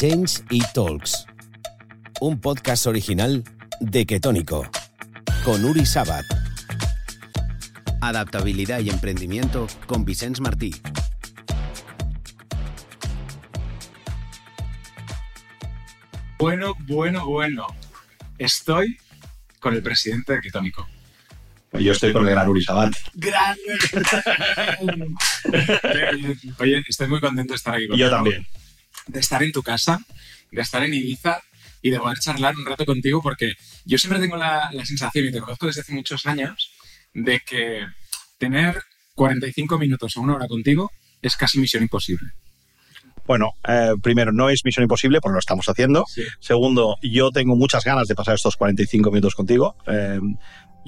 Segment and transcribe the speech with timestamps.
[0.00, 1.26] Change y Talks,
[2.20, 3.42] un podcast original
[3.80, 4.64] de Ketónico,
[5.44, 6.24] con Uri Sabat.
[8.00, 10.70] Adaptabilidad y emprendimiento con Vicens Martí.
[16.38, 17.66] Bueno, bueno, bueno.
[18.38, 18.98] Estoy
[19.58, 20.86] con el presidente de Ketónico.
[21.72, 22.94] Yo estoy con el gran Uri Sabat.
[23.14, 23.56] ¡Gran!
[26.60, 28.46] Oye, estoy muy contento de estar aquí Y yo también.
[29.08, 30.00] De estar en tu casa,
[30.52, 31.42] de estar en Ibiza
[31.82, 35.32] y de poder charlar un rato contigo porque yo siempre tengo la, la sensación, y
[35.32, 36.70] te conozco desde hace muchos años,
[37.14, 37.86] de que
[38.38, 38.82] tener
[39.14, 42.30] 45 minutos o una hora contigo es casi misión imposible.
[43.26, 46.04] Bueno, eh, primero, no es misión imposible porque lo estamos haciendo.
[46.08, 46.22] Sí.
[46.40, 49.76] Segundo, yo tengo muchas ganas de pasar estos 45 minutos contigo.
[49.86, 50.18] Eh,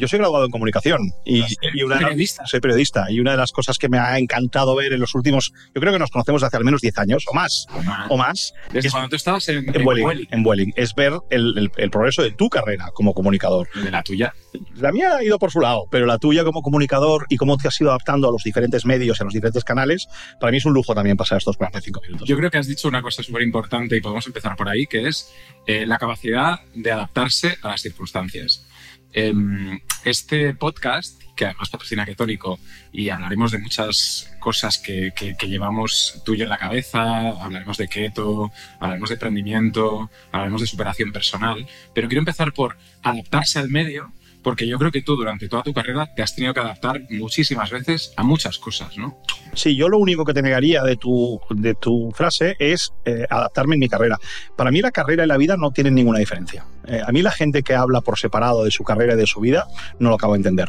[0.00, 2.46] yo soy graduado en comunicación y, y una de las- periodista.
[2.46, 5.52] soy periodista y una de las cosas que me ha encantado ver en los últimos,
[5.74, 7.66] yo creo que nos conocemos hace al menos 10 años o más,
[8.08, 10.26] o más, Desde es- cuando tú estabas en, en Vueling.
[10.30, 13.68] en Vueling, es ver el, el- el progreso de tu carrera como comunicador.
[13.74, 14.34] De la tuya.
[14.76, 17.68] La mía ha ido por su lado, pero la tuya como comunicador y cómo te
[17.68, 20.08] has ido adaptando a los diferentes medios, a los diferentes canales,
[20.40, 22.28] para mí es un lujo también pasar estos 45 minutos.
[22.28, 25.06] Yo creo que has dicho una cosa súper importante y podemos empezar por ahí, que
[25.08, 25.30] es
[25.66, 28.66] eh, la capacidad de adaptarse a las circunstancias.
[29.12, 32.58] Em, este podcast, que además patrocina Ketónico,
[32.92, 37.76] y hablaremos de muchas cosas que, que- llevamos tú y yo en la cabeza, hablaremos
[37.78, 43.68] de keto, hablaremos de emprendimiento, hablaremos de superación personal, pero quiero empezar por adaptarse al
[43.68, 44.12] medio,
[44.42, 47.70] porque yo creo que tú durante toda tu carrera te has tenido que adaptar muchísimas
[47.70, 49.18] veces a muchas cosas, ¿no?
[49.54, 53.74] Sí, yo lo único que te negaría de tu, de tu frase es eh, adaptarme
[53.74, 54.18] en mi carrera.
[54.56, 56.64] Para mí la carrera y la vida no tienen ninguna diferencia.
[56.86, 59.40] Eh, a mí la gente que habla por separado de su carrera y de su
[59.40, 59.66] vida
[59.98, 60.68] no lo acabo de entender.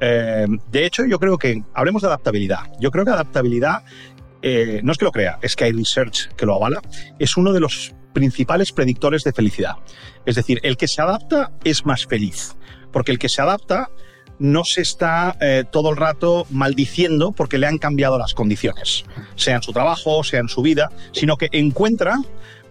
[0.00, 3.84] Eh, de hecho, yo creo que, hablemos de adaptabilidad, yo creo que adaptabilidad,
[4.42, 6.80] eh, no es que lo crea, es que hay research que lo avala,
[7.18, 9.76] es uno de los principales predictores de felicidad.
[10.24, 12.56] Es decir, el que se adapta es más feliz,
[12.92, 13.90] porque el que se adapta
[14.38, 19.04] no se está eh, todo el rato maldiciendo porque le han cambiado las condiciones,
[19.36, 22.16] sea en su trabajo, sea en su vida, sino que encuentra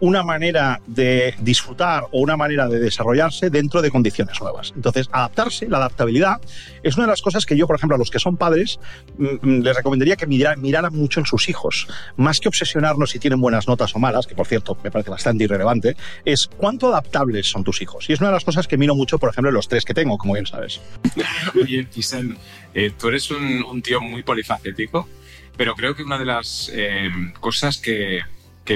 [0.01, 4.71] una manera de disfrutar o una manera de desarrollarse dentro de condiciones nuevas.
[4.75, 6.39] Entonces, adaptarse, la adaptabilidad,
[6.83, 8.79] es una de las cosas que yo, por ejemplo, a los que son padres,
[9.17, 11.87] mm, mm, les recomendaría que mira- miraran mucho en sus hijos.
[12.17, 15.43] Más que obsesionarnos si tienen buenas notas o malas, que por cierto me parece bastante
[15.43, 15.95] irrelevante,
[16.25, 18.09] es cuánto adaptables son tus hijos.
[18.09, 19.93] Y es una de las cosas que miro mucho, por ejemplo, en los tres que
[19.93, 20.79] tengo, como bien sabes.
[21.61, 22.37] Oye, Isen,
[22.73, 25.07] eh, tú eres un, tío muy polifacético,
[25.57, 27.09] pero creo que una de las eh,
[27.39, 28.21] cosas que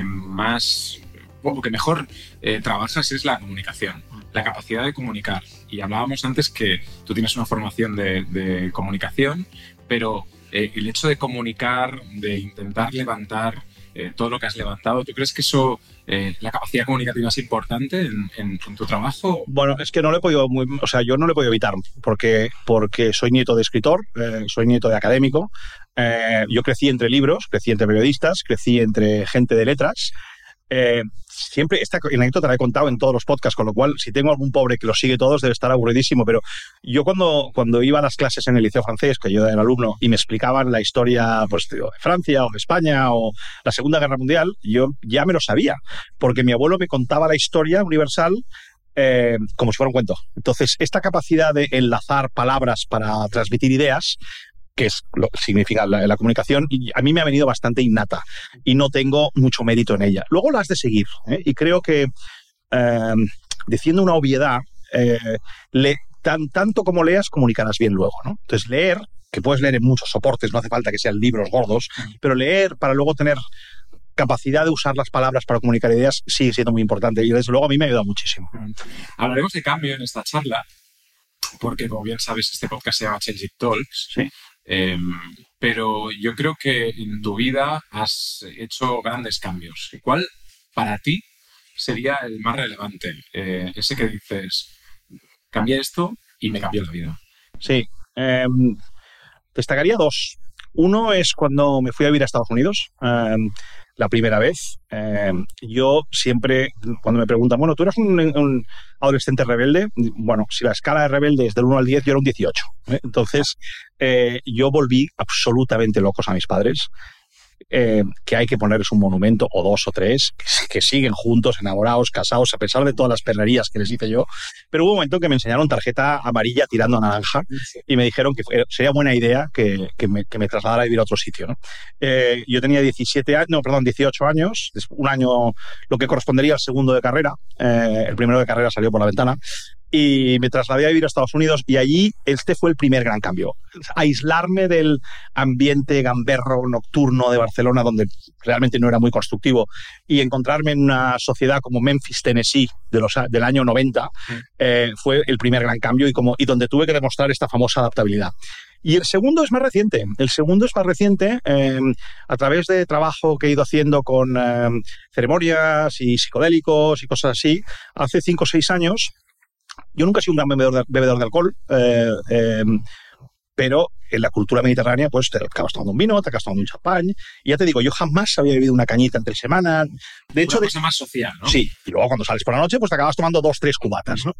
[0.01, 1.02] más
[1.43, 2.07] o que mejor
[2.41, 5.43] eh, trabajas es la comunicación, la capacidad de comunicar.
[5.69, 9.45] Y hablábamos antes que tú tienes una formación de, de comunicación,
[9.87, 13.63] pero eh, el hecho de comunicar, de intentar levantar
[13.95, 17.37] eh, todo lo que has levantado, ¿tú crees que eso, eh, la capacidad comunicativa es
[17.37, 19.43] importante en, en- en tu trabajo?
[19.45, 21.51] Bueno, es que no lo he podido, muy- o sea, yo no lo he podido
[21.51, 25.51] evitar porque, porque soy nieto de escritor, eh, soy nieto de académico.
[25.95, 30.11] eh, yo crecí entre libros, crecí entre periodistas, crecí entre gente de letras.
[30.71, 31.03] eh,
[31.49, 34.31] siempre, esta anécdota la he contado en todos los podcasts, con lo cual, si tengo
[34.31, 36.25] algún pobre que los sigue todos, debe estar aburridísimo.
[36.25, 36.41] Pero
[36.81, 39.95] yo, cuando, cuando iba a las clases en el liceo francés, que yo era alumno,
[39.99, 43.31] y me explicaban la historia pues, de Francia o de España o
[43.63, 45.75] la Segunda Guerra Mundial, yo ya me lo sabía,
[46.17, 48.33] porque mi abuelo me contaba la historia universal
[48.95, 50.15] eh, como si fuera un cuento.
[50.35, 54.17] Entonces, esta capacidad de enlazar palabras para transmitir ideas,
[54.75, 58.23] que es lo significa la, la comunicación, y a mí me ha venido bastante innata
[58.63, 60.23] y no tengo mucho mérito en ella.
[60.29, 61.41] Luego la has de seguir, ¿eh?
[61.45, 62.07] y creo que,
[62.71, 63.13] eh,
[63.67, 64.59] diciendo una obviedad,
[64.93, 65.19] eh,
[65.71, 68.13] le- tan, tanto como leas, comunicarás bien luego.
[68.25, 68.37] ¿no?
[68.41, 68.97] Entonces, leer,
[69.31, 71.89] que puedes leer en muchos soportes, no hace falta que sean libros gordos,
[72.21, 73.37] pero leer para luego tener
[74.15, 77.65] capacidad de usar las palabras para comunicar ideas sigue siendo muy importante y desde luego
[77.65, 78.49] a mí me ha ayudado muchísimo.
[79.17, 80.63] Hablaremos de cambio en esta charla,
[81.59, 84.09] porque como bien sabes, este podcast se llama Change It Talks.
[84.13, 84.29] Sí.
[84.65, 84.97] Eh,
[85.59, 89.91] pero yo creo que en tu vida has hecho grandes cambios.
[90.01, 90.25] ¿Cuál
[90.73, 91.21] para ti
[91.75, 93.13] sería el más relevante?
[93.33, 94.77] Eh, ese que dices,
[95.49, 97.19] cambié esto y me cambió la vida.
[97.59, 97.87] Sí.
[98.15, 98.45] eh,
[99.53, 100.37] destacaría dos.
[100.73, 103.35] Uno es cuando me fui a vivir a Estados Unidos, eh,
[103.95, 104.79] la primera vez.
[104.89, 105.31] Eh,
[105.61, 106.69] yo siempre,
[107.01, 108.65] cuando me preguntan, bueno, tú eras un,
[108.99, 112.19] adolescente rebelde, bueno, si la escala de rebelde es del 1 al 10, yo era
[112.19, 112.63] un 18.
[112.87, 112.99] ¿eh?
[113.03, 113.55] Entonces,
[113.99, 116.87] eh, yo volví absolutamente locos a mis padres.
[117.69, 120.33] Eh, que hay que ponerles un monumento o dos o tres,
[120.69, 124.25] que, siguen juntos, enamorados, casados, a pesar de todas las perrerías que les hice yo.
[124.69, 127.41] Pero hubo un momento que me enseñaron tarjeta amarilla tirando a naranja
[127.87, 131.03] y me dijeron que sería buena idea que, me, que, me, trasladara a vivir a
[131.03, 131.47] otro sitio.
[131.47, 131.55] ¿no?
[131.99, 135.53] Eh, yo tenía 17 años, no, perdón, 18 años, un año,
[135.89, 137.33] lo que correspondería al segundo de carrera.
[137.57, 139.37] Eh, el primero de carrera salió por la ventana
[139.95, 143.19] y me trasladé a vivir a Estados Unidos y allí este fue el primer gran
[143.19, 143.53] cambio.
[143.95, 144.97] Aislarme del
[145.35, 148.07] ambiente gamberro nocturno de Barcelona, donde
[148.43, 149.67] realmente no era muy constructivo,
[150.07, 154.33] y encontrarme en una sociedad como Memphis, Tennessee, de los, del año 90, mm.
[154.57, 157.81] eh, fue el primer gran cambio y, como, y donde tuve que demostrar esta famosa
[157.81, 158.31] adaptabilidad.
[158.81, 160.05] Y el segundo es más reciente.
[160.17, 161.93] El segundo es más reciente em,
[162.27, 164.81] a través de trabajo que he ido haciendo con em,
[165.11, 167.61] ceremonias y psicodélicos y cosas así.
[167.95, 169.13] Hace cinco o seis años
[169.93, 170.47] yo nunca he sido un gran
[170.87, 172.81] bebedor de, alcohol, eh, em,
[173.55, 176.67] pero en la cultura mediterránea, pues te acabas tomando un vino, te acabas tomando un
[176.67, 177.05] champán.
[177.43, 179.85] Y ya te digo, yo jamás había bebido una cañita entre semana.
[180.33, 181.47] De hecho, una cosa más social, ¿no?
[181.47, 184.21] Sí, y luego cuando sales por la noche, pues te acabas tomando dos, tres cubatas,
[184.25, 184.33] ¿no?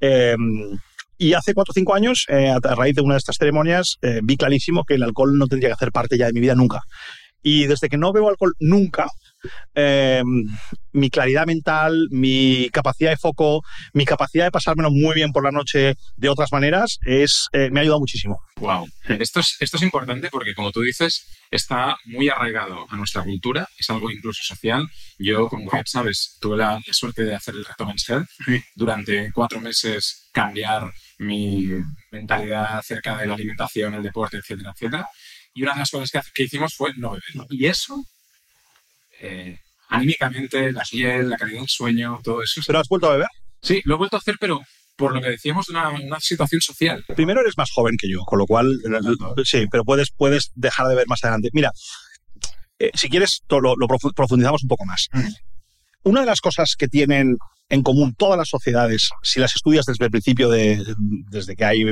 [0.00, 0.78] Em,
[1.18, 4.20] y hace cuatro o cinco años, eh, a raíz de una de estas ceremonias, eh,
[4.22, 6.80] vi clarísimo que el alcohol no tendría que hacer parte ya de mi vida nunca.
[7.42, 9.08] Y desde que no bebo alcohol nunca,
[9.74, 10.22] eh,
[10.92, 13.62] mi claridad mental, mi capacidad de foco,
[13.92, 17.80] mi capacidad de pasármelo muy bien por la noche de otras maneras, es, eh, me
[17.80, 18.40] ha ayudado muchísimo.
[18.56, 18.88] Wow.
[19.08, 23.68] Esto es, esto es importante porque, como tú dices, está muy arraigado a nuestra cultura,
[23.78, 24.86] es algo incluso social.
[25.18, 28.06] Yo, como ya sabes, tuve la, suerte de hacer el reto Men's
[28.74, 31.68] Durante cuatro meses cambiar mi
[32.10, 35.08] mentalidad acerca de la alimentación, el deporte, etcétera, etcétera.
[35.54, 37.46] Y una de las cosas que, que hicimos fue no beber.
[37.50, 38.04] Y eso
[39.20, 42.60] eh, anímicamente, la piel, la calidad del sueño, todo eso.
[42.66, 43.28] ¿Pero has vuelto a beber?
[43.62, 44.60] Sí, lo he vuelto a hacer, pero
[44.96, 47.04] por lo que decíamos, una, una situación social.
[47.14, 48.66] Primero eres más joven que yo, con lo cual,
[49.44, 51.50] sí, pero puedes, puedes dejar de ver más adelante.
[51.52, 51.70] Mira,
[52.80, 55.08] eh, si quieres, lo, lo, profundizamos un poco más.
[56.02, 57.36] Una de las cosas que tienen
[57.70, 60.82] en común todas las sociedades, si las estudias desde el principio, de,
[61.30, 61.84] desde que hay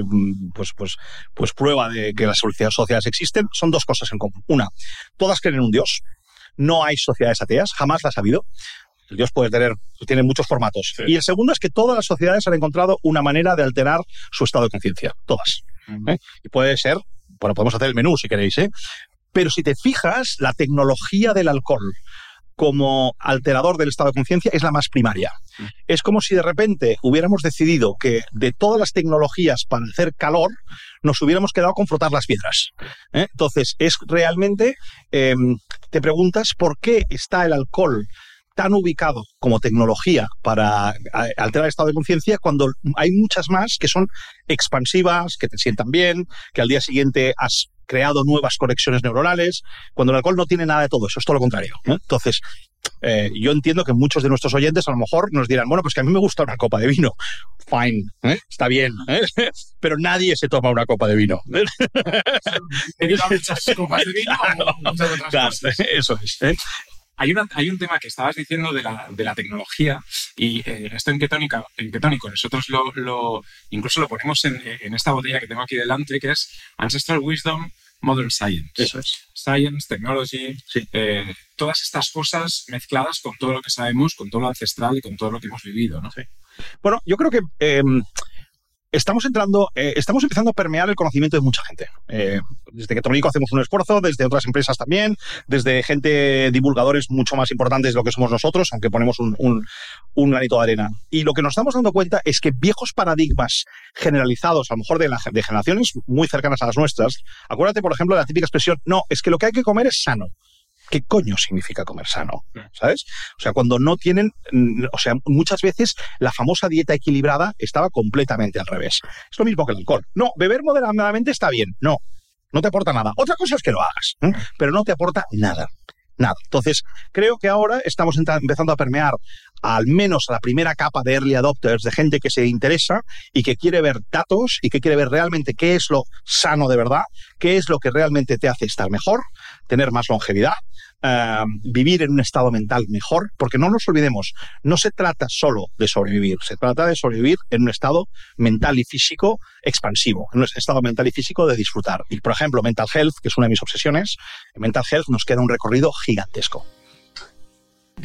[0.55, 0.97] pues, pues,
[1.35, 4.43] pues prueba de que las sociedades existen, son dos cosas en común.
[4.47, 4.69] Una,
[5.17, 6.03] todas creen en un Dios,
[6.57, 8.45] no hay sociedades ateas, jamás las ha habido.
[9.09, 9.73] El Dios puede tener,
[10.07, 10.95] tiene muchos formatos.
[11.07, 14.01] Y el segundo es que todas las sociedades han encontrado una manera de alterar
[14.33, 15.13] su estado de conciencia.
[15.27, 15.63] Todas.
[16.09, 16.19] ¿eh?
[16.43, 16.99] Y puede ser,
[17.41, 18.71] bueno, podemos hacer el menú si queréis, ¿eh?
[19.33, 21.93] Pero si te fijas, la tecnología del alcohol
[22.57, 25.31] como alterador del estado de conciencia es la más primaria.
[25.87, 30.51] Es como si de repente hubiéramos decidido que de todas las tecnologías para hacer calor,
[31.03, 32.71] nos hubiéramos quedado con frotar las piedras.
[33.13, 33.27] ¿eh?
[33.31, 34.75] Entonces, es realmente,
[35.11, 35.59] em,
[35.91, 38.07] te preguntas por qué está el alcohol
[38.55, 40.95] tan ubicado como tecnología para
[41.37, 44.09] alterar el estado de conciencia cuando hay muchas más que son
[44.49, 49.63] expansivas, que te sientan bien, que al día siguiente has creado nuevas conexiones neuronales,
[49.95, 51.75] cuando el alcohol no tiene nada de todo eso, es todo lo contrario.
[51.85, 52.41] Entonces,
[53.03, 55.95] eh, yo entiendo que muchos de nuestros oyentes a lo mejor nos dirán, bueno, pues
[55.95, 57.13] que a mí me gusta una copa de vino.
[57.69, 58.39] Fine, ¿eh?
[58.49, 59.23] está bien, ¿eh?
[59.81, 61.41] pero nadie se toma una copa de vino.
[63.75, 64.33] copas de vino
[65.97, 66.39] Eso es.
[67.17, 70.05] Hay, una, hay, un tema que estabas diciendo de la, de la tecnología
[70.37, 75.13] y esto en Ketónica, en Ketónico nosotros lo, lo, incluso lo ponemos en, en, esta
[75.13, 77.71] botella que tengo aquí delante que es Ancestral Wisdom
[78.01, 78.71] Modern Science.
[78.77, 79.29] Eso es.
[79.35, 80.57] Science, Technology,
[80.93, 85.01] eh, todas estas cosas mezcladas con todo lo que sabemos, con todo lo ancestral y
[85.01, 86.11] con todo lo que hemos vivido, ¿no?
[86.83, 88.03] Bueno, yo creo que em,
[88.97, 91.89] estamos entrando, eh, estamos empezando a permear el conocimiento de mucha gente.
[92.09, 92.41] Eh,
[92.73, 95.17] desde que Trónico hacemos un esfuerzo, desde otras empresas también,
[95.47, 100.31] desde gente, divulgadores mucho más importantes de lo que somos nosotros, aunque ponemos un, un,
[100.31, 100.91] granito de arena.
[101.11, 104.99] Y lo que nos estamos dando cuenta es que viejos paradigmas generalizados, a lo mejor
[104.99, 108.79] de, de generaciones muy cercanas a las nuestras, acuérdate, por ejemplo, de la típica expresión,
[108.85, 110.27] no, es que lo que hay que comer es sano.
[110.91, 112.45] ¿Qué coño significa comer sano?
[112.73, 113.05] ¿Sabes?
[113.39, 117.91] O sea, cuando no tienen, mm, o sea, muchas veces la famosa dieta equilibrada estaba
[117.91, 119.01] completamente al revés.
[119.31, 120.07] Es lo mismo que el alcohol.
[120.15, 121.75] No, beber moderadamente está bien.
[121.81, 121.99] No,
[122.53, 123.13] no te aporta nada.
[123.17, 124.33] Otra cosa es que lo hagas, ¿eh?
[124.59, 125.69] pero no te aporta nada.
[126.19, 126.35] Nada.
[126.45, 129.13] Entonces, creo que ahora estamos empezando a permear
[129.63, 133.01] al menos a la primera capa de early adopters, de gente que se interesa
[133.33, 136.77] y que quiere ver datos y que quiere ver realmente qué es lo sano de
[136.77, 137.03] verdad,
[137.39, 139.21] qué es lo que realmente te hace estar mejor,
[139.67, 140.55] tener más longevidad
[141.03, 144.33] eh, vivir en un estado mental mejor, porque no nos olvidemos,
[144.63, 148.07] no se trata solo de sobrevivir, se trata de sobrevivir en un estado
[148.39, 152.03] mental y físico expansivo, en un estado mental y físico de disfrutar.
[152.09, 154.17] Y, por ejemplo, Mental Health, que es una de mis obsesiones,
[154.55, 156.67] en Mental Health nos queda un recorrido gigantesco.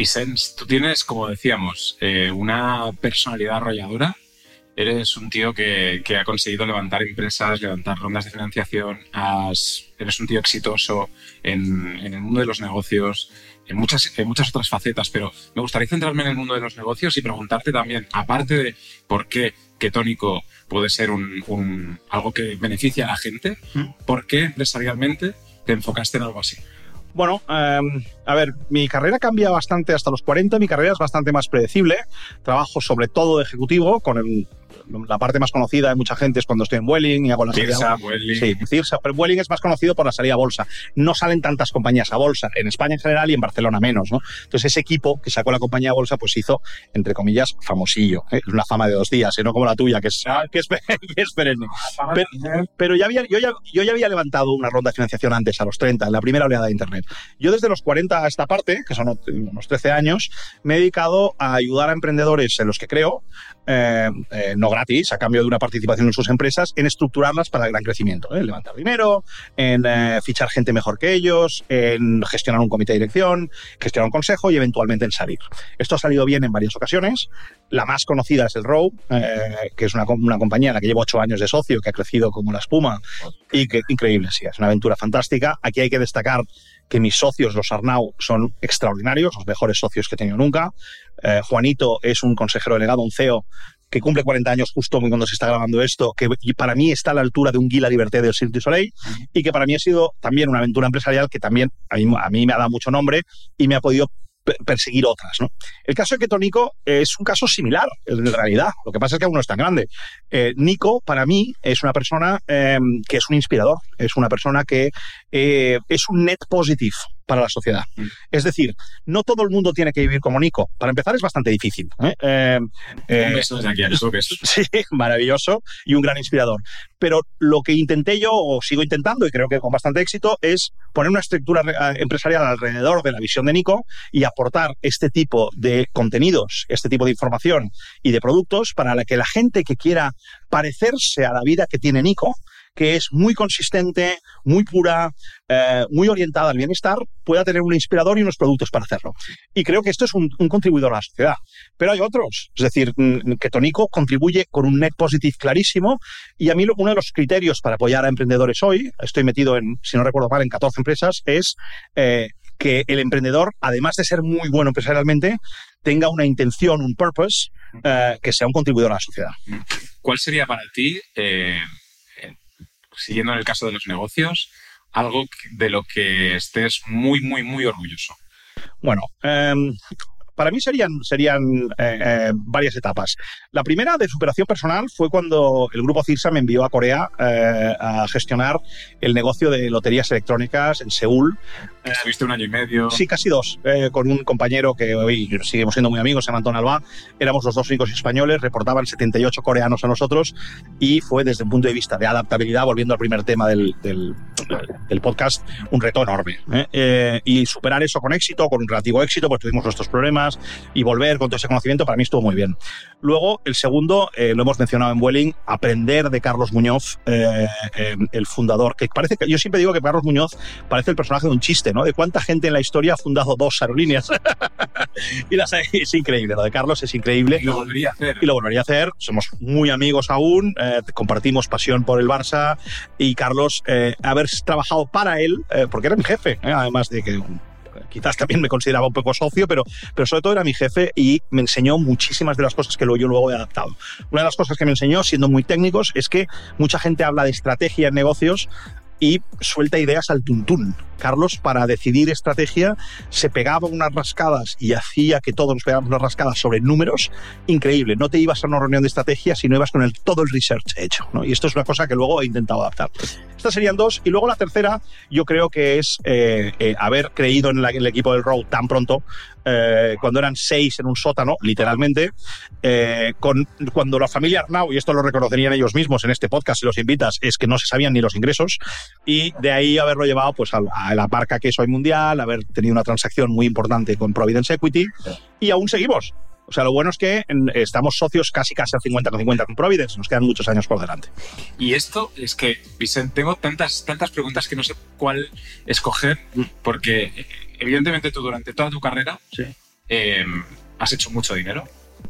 [0.01, 4.15] Vicens, tú tienes, como decíamos, eh, una personalidad arrolladora
[4.77, 10.19] eres un tío que, que ha conseguido levantar empresas, levantar rondas de financiación, has- eres
[10.21, 11.09] un tío exitoso
[11.43, 13.31] en, en el mundo de los negocios,
[13.67, 16.77] en muchas, en muchas otras facetas, pero me gustaría centrarme en el mundo de los
[16.77, 18.75] negocios y preguntarte también, aparte de
[19.07, 23.87] por qué ketónico puede ser un, un- algo que beneficia a la gente, ¿Mm?
[24.05, 25.33] ¿por qué empresarialmente
[25.65, 26.55] te enfocaste en algo así?
[27.13, 27.79] Bueno, eh,
[28.25, 31.97] a ver, mi carrera cambia bastante hasta los 40, mi carrera es bastante más predecible.
[32.43, 34.47] Trabajo sobre todo de ejecutivo, con el-
[35.07, 37.53] la parte más conocida de mucha gente es cuando estoy en Vueling y hago la
[37.53, 37.67] salida.
[37.67, 38.35] Tirsa, Welly.
[38.35, 40.67] Sí, Cirsa, pero Vueling es más conocido por la salida a bolsa.
[40.95, 44.19] No salen tantas compañías a bolsa, en España en general y en Barcelona menos, ¿no?
[44.43, 46.61] Entonces ese equipo que sacó la compañía a bolsa, pues hizo,
[46.93, 48.23] entre comillas, famosillo.
[48.31, 48.41] ¿eh?
[48.47, 49.43] Una fama de dos días, ¿eh?
[49.43, 50.67] no como la tuya, que es, que es,
[51.15, 51.67] que es perenne.
[52.13, 52.27] Pero,
[52.77, 55.65] pero ya había, yo, ya, yo ya había levantado una ronda de financiación antes, a
[55.65, 57.05] los 30, en la primera oleada de Internet.
[57.39, 60.29] Yo desde los 40 a esta parte, que son unos 13 años,
[60.63, 63.23] me he dedicado a ayudar a emprendedores en los que creo,
[63.67, 67.65] eh, eh, no gratis, a cambio de una participación en sus empresas, en estructurarlas para
[67.65, 68.33] el gran crecimiento.
[68.35, 68.43] ¿eh?
[68.43, 69.25] Levantar dinero,
[69.57, 73.49] en eh, fichar gente mejor que ellos, en gestionar un comité de dirección,
[73.79, 75.39] gestionar un consejo y eventualmente en salir.
[75.77, 77.29] Esto ha salido bien en varias ocasiones.
[77.69, 80.87] La más conocida es el Row, eh, que es una, una compañía en la que
[80.87, 83.01] llevo ocho años de socio, que ha crecido como la espuma
[83.51, 85.57] y que increíble, sí, es una aventura fantástica.
[85.63, 86.41] Aquí hay que destacar
[86.87, 90.71] que mis socios, los Arnau, son extraordinarios, los mejores socios que he tenido nunca.
[91.43, 93.45] Juanito es un consejero delegado, un CEO
[93.91, 97.13] que cumple 40 años justo cuando se está grabando esto, que para mí está a
[97.13, 98.91] la altura de un Guy Liberté del Cirque du Soleil
[99.33, 102.29] y que para mí ha sido también una aventura empresarial que también a mí, a
[102.29, 103.21] mí me ha dado mucho nombre
[103.57, 104.07] y me ha podido
[104.43, 105.33] pe- perseguir otras.
[105.41, 105.49] ¿no?
[105.83, 108.69] El caso de Ketónico es un caso similar, en realidad.
[108.85, 109.87] Lo que pasa es que aún no es tan grande.
[110.29, 112.79] Eh, Nico, para mí, es una persona eh,
[113.09, 114.91] que es un inspirador, es una persona que
[115.31, 116.95] eh, es un net positive
[117.31, 117.83] para la sociedad.
[117.95, 118.07] Mm.
[118.29, 120.69] Es decir, no todo el mundo tiene que vivir como Nico.
[120.77, 121.87] Para empezar, es bastante difícil.
[122.03, 122.13] ¿eh?
[122.21, 122.59] Eh,
[123.07, 126.61] eh, Un beso desde aquí a eso, que es Sí, maravilloso y un gran inspirador.
[126.99, 130.71] Pero lo que intenté yo, o sigo intentando, y creo que con bastante éxito, es
[130.93, 135.09] poner una estructura re- eh, empresarial alrededor de la visión de Nico y aportar este
[135.09, 137.69] tipo de contenidos, este tipo de información
[138.03, 140.11] y de productos para que la gente que quiera
[140.49, 142.35] parecerse a la vida que tiene Nico,
[142.75, 145.11] que es muy consistente, muy pura,
[145.47, 149.13] eh, muy orientada al bienestar, pueda tener un inspirador y unos productos para hacerlo.
[149.53, 151.35] Y creo que esto es un, un contribuidor a la sociedad.
[151.77, 152.49] Pero hay otros.
[152.55, 155.99] Es decir, mm, que Tonico contribuye con un net positive clarísimo.
[156.37, 159.57] Y a mí lo- uno de los criterios para apoyar a emprendedores hoy, estoy metido
[159.57, 161.55] en, si no recuerdo mal, en 14 empresas, es
[161.95, 165.37] eh, que el emprendedor, además de ser muy bueno empresarialmente,
[165.83, 167.47] tenga una intención, un purpose,
[167.83, 169.31] eh, que sea un contribuidor a la sociedad.
[170.01, 170.99] ¿Cuál sería para ti,
[173.05, 174.51] siguiendo en el caso de los negocios,
[174.91, 178.15] algo de lo que estés muy, muy, muy orgulloso?
[178.81, 179.73] Bueno, em,
[180.35, 181.43] para mí serían, serían
[181.77, 183.15] eh, eh, varias etapas.
[183.51, 187.75] La primera de superación personal fue cuando el grupo CIRSA me envió a Corea eh,
[187.79, 188.59] a gestionar
[189.01, 191.37] el negocio de loterías electrónicas en Seúl.
[191.83, 192.91] Estuviste un año y medio.
[192.91, 196.37] Sí, casi dos, eh, con un compañero que hoy seguimos siendo muy amigos, se llama
[196.37, 196.83] Antón Alba.
[197.19, 200.35] Éramos los dos únicos españoles, reportaban 78 coreanos a nosotros
[200.79, 204.13] y fue desde el punto de vista de adaptabilidad, volviendo al primer tema del, del,
[204.89, 206.39] del podcast, un reto enorme.
[206.51, 206.67] ¿eh?
[206.71, 210.39] Eh, y superar eso con éxito, con un relativo éxito, pues tuvimos nuestros problemas
[210.75, 212.55] y volver con todo ese conocimiento para mí estuvo muy bien.
[213.01, 217.95] Luego, el segundo, eh, lo hemos mencionado en Vueling, aprender de Carlos Muñoz, eh, eh,
[218.11, 220.37] el fundador, que parece que yo siempre digo que Carlos Muñoz
[220.69, 221.83] parece el personaje de un chiste, ¿no?
[221.83, 224.09] De cuánta gente en la historia ha fundado dos aerolíneas.
[225.29, 228.17] y las, es increíble, lo de Carlos es increíble Y lo volvería a hacer.
[228.21, 228.91] y lo volvería a hacer.
[228.97, 232.57] Somos muy amigos aún, eh, compartimos pasión por el Barça
[232.97, 237.03] y Carlos, eh, haber trabajado para él, eh, porque era mi jefe, eh, además de
[237.03, 237.21] que
[237.89, 239.63] quizás también me consideraba un poco socio, pero,
[239.95, 242.97] pero sobre todo era mi jefe y me enseñó muchísimas de las cosas que luego
[242.97, 243.75] yo luego he adaptado.
[244.11, 247.23] Una de las cosas que me enseñó, siendo muy técnicos, es que mucha gente habla
[247.23, 248.49] de estrategia en negocios
[249.01, 250.75] y suelta ideas al tuntún.
[250.99, 252.77] Carlos, para decidir estrategia,
[253.09, 257.11] se pegaba unas rascadas y hacía que todos nos pegáramos unas rascadas sobre números.
[257.47, 257.95] Increíble.
[257.95, 260.73] No te ibas a una reunión de estrategia, sino ibas con el, todo el research
[260.77, 261.07] hecho.
[261.11, 261.25] ¿no?
[261.25, 262.91] Y esto es una cosa que luego he intentado adaptar.
[263.35, 264.01] Estas serían dos.
[264.05, 267.87] Y luego la tercera, yo creo que es eh, eh, haber creído en, en el
[267.87, 269.01] equipo del Road tan pronto,
[269.45, 272.11] eh, cuando eran seis en un sótano, literalmente,
[272.61, 276.59] eh, con, cuando la familia Arnau, y esto lo reconocerían ellos mismos en este podcast
[276.59, 278.59] si los invitas, es que no se sabían ni los ingresos,
[279.05, 282.43] y de ahí haberlo llevado pues, a, a la marca que es hoy mundial, haber
[282.45, 284.85] tenido una transacción muy importante con Providence Equity,
[285.39, 286.13] y aún seguimos.
[286.51, 289.55] O sea, lo bueno es que estamos socios casi casi al 50 con 50 con
[289.55, 291.07] Providence, nos quedan muchos años por delante.
[291.57, 295.29] Y esto es que, Vicente, tengo tantas, tantas preguntas que no sé cuál
[295.65, 296.19] escoger,
[296.61, 297.25] porque
[297.61, 299.43] evidentemente tú durante toda tu carrera Sí.
[299.87, 300.25] eh,
[300.79, 301.63] has hecho mucho dinero.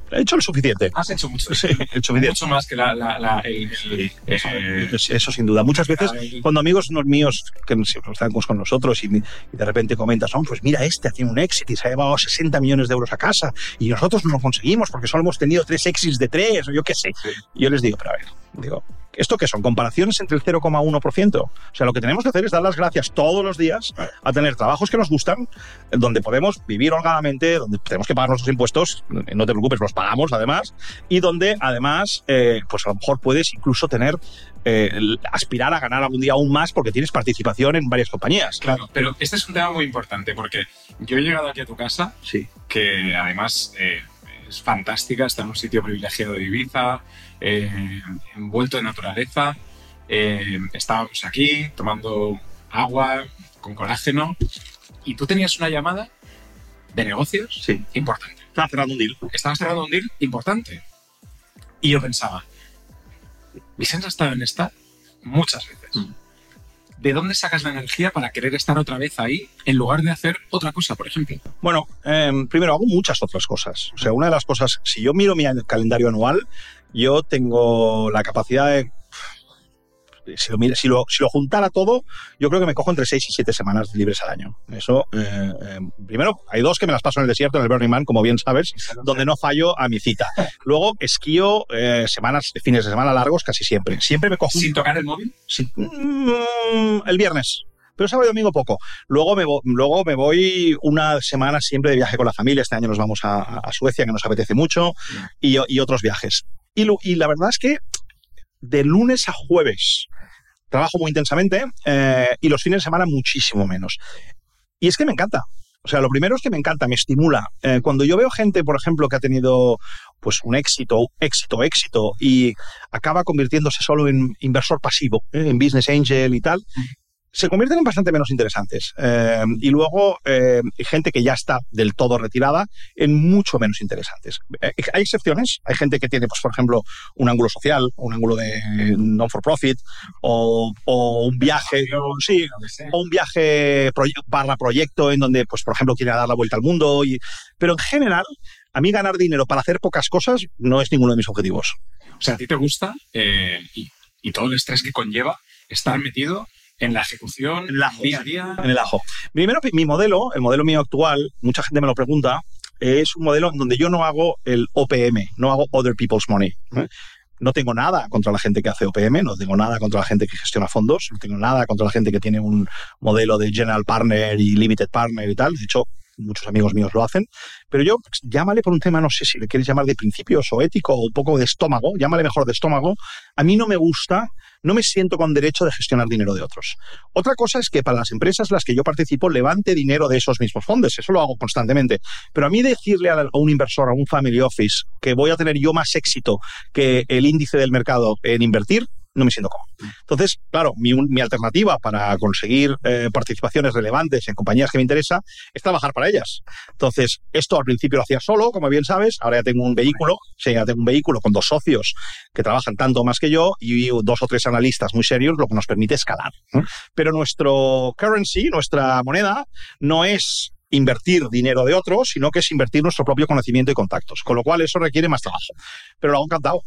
[0.10, 0.89] He hecho lo suficiente.
[0.93, 1.53] Has hecho mucho.
[1.55, 2.13] Sí, he hecho.
[2.13, 5.63] Mucho más que la, la- la- el, el- Eso, eh, eso sin duda.
[5.63, 9.22] Muchas veces, el- cuando amigos míos que nos- están con nosotros y, y
[9.58, 12.17] de repente comentas, "Oh, pues mira, este ha tenido un éxito y se ha llevado
[12.17, 15.63] 60 millones de euros a casa y nosotros no lo conseguimos porque solo hemos tenido
[15.65, 17.12] tres éxitos de tres o yo qué sé.
[17.22, 17.29] Sí.
[17.55, 19.62] Yo les digo, pero a ver, digo, ¿esto qué son?
[19.62, 21.36] Comparaciones entre el 0,1%.
[21.41, 24.34] O sea, lo que tenemos que hacer es dar las gracias todos los días a
[24.34, 25.48] tener trabajos que nos gustan,
[25.91, 30.32] donde podemos vivir holgadamente, donde tenemos que pagar nuestros impuestos, no te preocupes, los pagamos
[30.34, 30.74] además,
[31.10, 34.15] y donde además, eh, pues a lo mejor puedes incluso tener,
[34.63, 34.91] eh,
[35.32, 38.60] aspirar a ganar algún día aún más porque tienes participación en varias compañías.
[38.60, 40.65] Claro, pero este es un tema muy importante porque
[41.00, 42.48] yo he llegado aquí a tu casa, Sí.
[42.68, 44.01] que además eh,
[44.51, 47.01] es fantástica, está en un sitio privilegiado de Ibiza,
[47.39, 48.01] eh,
[48.36, 49.58] envuelto en naturaleza.
[50.13, 52.38] eh, estábamos aquí tomando
[52.70, 53.24] agua
[53.62, 54.36] con colágeno
[55.05, 56.10] y tú tenías una llamada
[56.93, 57.86] de negocios Sí.
[57.93, 58.41] importante.
[58.50, 59.17] Está cerrando un deal.
[59.31, 60.84] Estabas cerrando un deal importante.
[61.79, 62.43] Y yo pensaba,
[63.77, 64.72] Vicente ha estado en esta
[65.24, 65.80] muchas veces.
[67.01, 70.38] ¿De dónde sacas la energía para querer estar otra vez ahí en lugar de hacer
[70.51, 71.36] otra cosa, por ejemplo?
[71.60, 73.89] Bueno, em, primero hago muchas otras cosas.
[73.96, 76.48] O sea, una de las cosas, si yo miro mi calendario anual,
[76.93, 78.91] yo tengo la capacidad de...
[80.38, 82.03] Si lo, mira- si, lo, si lo juntara todo,
[82.39, 84.57] yo creo que me cojo entre 6 y 7 semanas libres al año.
[84.71, 87.69] Eso, eh, eh, primero, hay dos que me las paso en el desierto, en el
[87.69, 88.73] Burning Man, como bien sabes,
[89.03, 90.27] donde no fallo a mi cita.
[90.65, 94.00] Luego, esquío eh, semanas, fines de semana largos casi siempre.
[94.01, 95.33] Siempre me cojo Sin tocar el móvil.
[95.47, 95.69] Sí.
[95.75, 97.63] Mm, el viernes.
[97.95, 98.77] Pero sábado y domingo poco.
[99.07, 102.61] Luego me, luego me voy una semana siempre de viaje con la familia.
[102.63, 104.93] Este año nos vamos a, a Suecia, que nos apetece mucho,
[105.39, 106.45] y, y otros viajes.
[106.73, 107.77] Y, lo- y la verdad es que
[108.62, 110.08] de lunes a jueves
[110.72, 114.00] trabajo muy intensamente eh, y los fines de semana muchísimo menos.
[114.80, 115.44] Y es que me encanta.
[115.84, 117.48] O sea, lo primero es que me encanta, me estimula.
[117.63, 119.77] Eh, cuando yo veo gente, por ejemplo, que ha tenido
[120.20, 122.53] pues un éxito, éxito, éxito, y
[122.91, 125.50] acaba convirtiéndose solo en inversor pasivo, ¿eh?
[125.50, 126.63] en business angel y tal,
[127.33, 128.93] se convierten en bastante menos interesantes.
[128.97, 134.39] Eh, y luego eh, gente que ya está del todo retirada en mucho menos interesantes.
[134.59, 135.59] Eh, hay excepciones.
[135.63, 136.83] Hay gente que tiene, pues, por ejemplo,
[137.15, 138.61] un ángulo social, un ángulo de
[138.97, 139.77] non-for-profit
[140.21, 141.85] o, un viaje.
[142.25, 142.47] Sí,
[142.91, 146.57] o un viaje proye- barra proyecto en donde, pues, por ejemplo, quiere dar la vuelta
[146.57, 147.05] al mundo.
[147.05, 147.17] Y,
[147.57, 148.25] pero en general,
[148.73, 151.75] a mí ganar dinero para hacer pocas cosas no es ninguno de mis objetivos.
[152.17, 152.93] O sea, a ti te gusta
[154.21, 156.47] y todo el estrés que conlleva estar metido
[156.82, 158.56] en la ejecución, En el ajo, día a día.
[158.63, 159.02] En el ajo.
[159.32, 162.41] Primero, mi modelo, el modelo mío actual, mucha gente me lo pregunta,
[162.80, 166.54] es un modelo en donde yo no hago el OPM, no hago Other People's Money.
[166.76, 166.88] ¿eh?
[167.39, 170.28] No tengo nada contra la gente que hace OPM, no tengo nada contra la gente
[170.28, 172.67] que gestiona fondos, no tengo nada contra la gente que tiene un
[173.00, 175.54] modelo de General Partner y Limited Partner y tal.
[175.54, 175.86] De hecho,
[176.25, 177.25] muchos amigos míos lo hacen.
[177.69, 180.62] Pero yo, llámale por un tema, no sé si le quieres llamar de principios o
[180.62, 182.95] ético o un poco de estómago, llámale mejor de estómago.
[183.36, 184.27] A mí no me gusta,
[184.63, 186.75] no me siento con derecho de gestionar dinero de otros.
[187.13, 190.39] Otra cosa es que para las empresas las que yo participo levante dinero de esos
[190.39, 191.99] mismos fondos, eso lo hago constantemente.
[192.34, 195.57] Pero a mí decirle a un inversor, a un family office, que voy a tener
[195.57, 196.38] yo más éxito
[196.73, 199.71] que el índice del mercado en invertir, no me siento cómodo.
[200.02, 205.21] Entonces, claro, mi, mi alternativa para conseguir eh, participaciones relevantes en compañías que me interesa
[205.54, 206.41] es trabajar para ellas.
[206.71, 210.17] Entonces, esto al principio lo hacía solo, como bien sabes, ahora ya tengo un vehículo,
[210.38, 211.93] sí, ya tengo un vehículo con dos socios
[212.34, 215.56] que trabajan tanto más que yo y dos o tres analistas muy serios, lo que
[215.56, 216.32] nos permite escalar.
[216.54, 216.63] ¿no?
[216.93, 219.45] Pero nuestro currency, nuestra moneda,
[219.80, 224.21] no es invertir dinero de otros, sino que es invertir nuestro propio conocimiento y contactos,
[224.24, 225.54] con lo cual eso requiere más trabajo.
[226.00, 226.63] Pero lo hago encantado.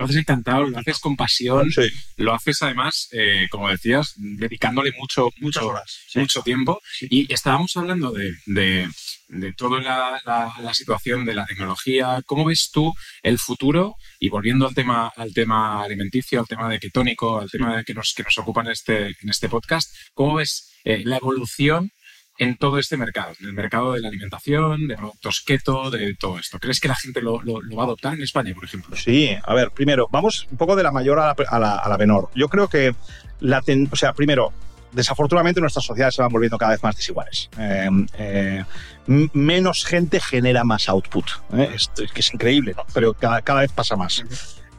[0.00, 1.82] Lo haces encantado, lo haces con pasión, Sí.
[2.16, 5.74] lo haces además, eh, como decías, dedicándole mucho, mucho,
[6.08, 6.18] sí.
[6.20, 6.80] mucho tiempo.
[7.02, 8.88] Y estábamos hablando de, de,
[9.28, 12.22] de toda la, la- la situación de la tecnología.
[12.24, 13.94] ¿Cómo ves tú el futuro?
[14.18, 17.92] Y volviendo al tema, al tema alimenticio, al tema de ketónico, al tema de que
[17.92, 21.92] nos, que nos ocupa en este, en este podcast, ¿cómo ves eh, la evolución
[22.40, 23.32] en todo este mercado?
[23.40, 26.58] En el mercado de la alimentación, de productos keto, de todo esto.
[26.58, 28.96] ¿Crees que la gente lo, lo- lo va a adoptar en España, por ejemplo?
[28.96, 31.88] Sí, a ver, primero, vamos un poco de la mayor a la, a la- a
[31.88, 32.30] la menor.
[32.34, 32.94] Yo creo que,
[33.40, 34.52] la ten- o sea, primero,
[34.92, 37.48] desafortunadamente nuestras sociedades se van volviendo cada vez más desiguales.
[37.58, 38.64] Eh, eh,
[39.06, 41.26] menos gente genera más output.
[41.52, 41.70] ¿eh?
[41.74, 42.84] Esto es que es increíble, ¿no?
[42.94, 44.24] Pero cada, cada vez pasa más.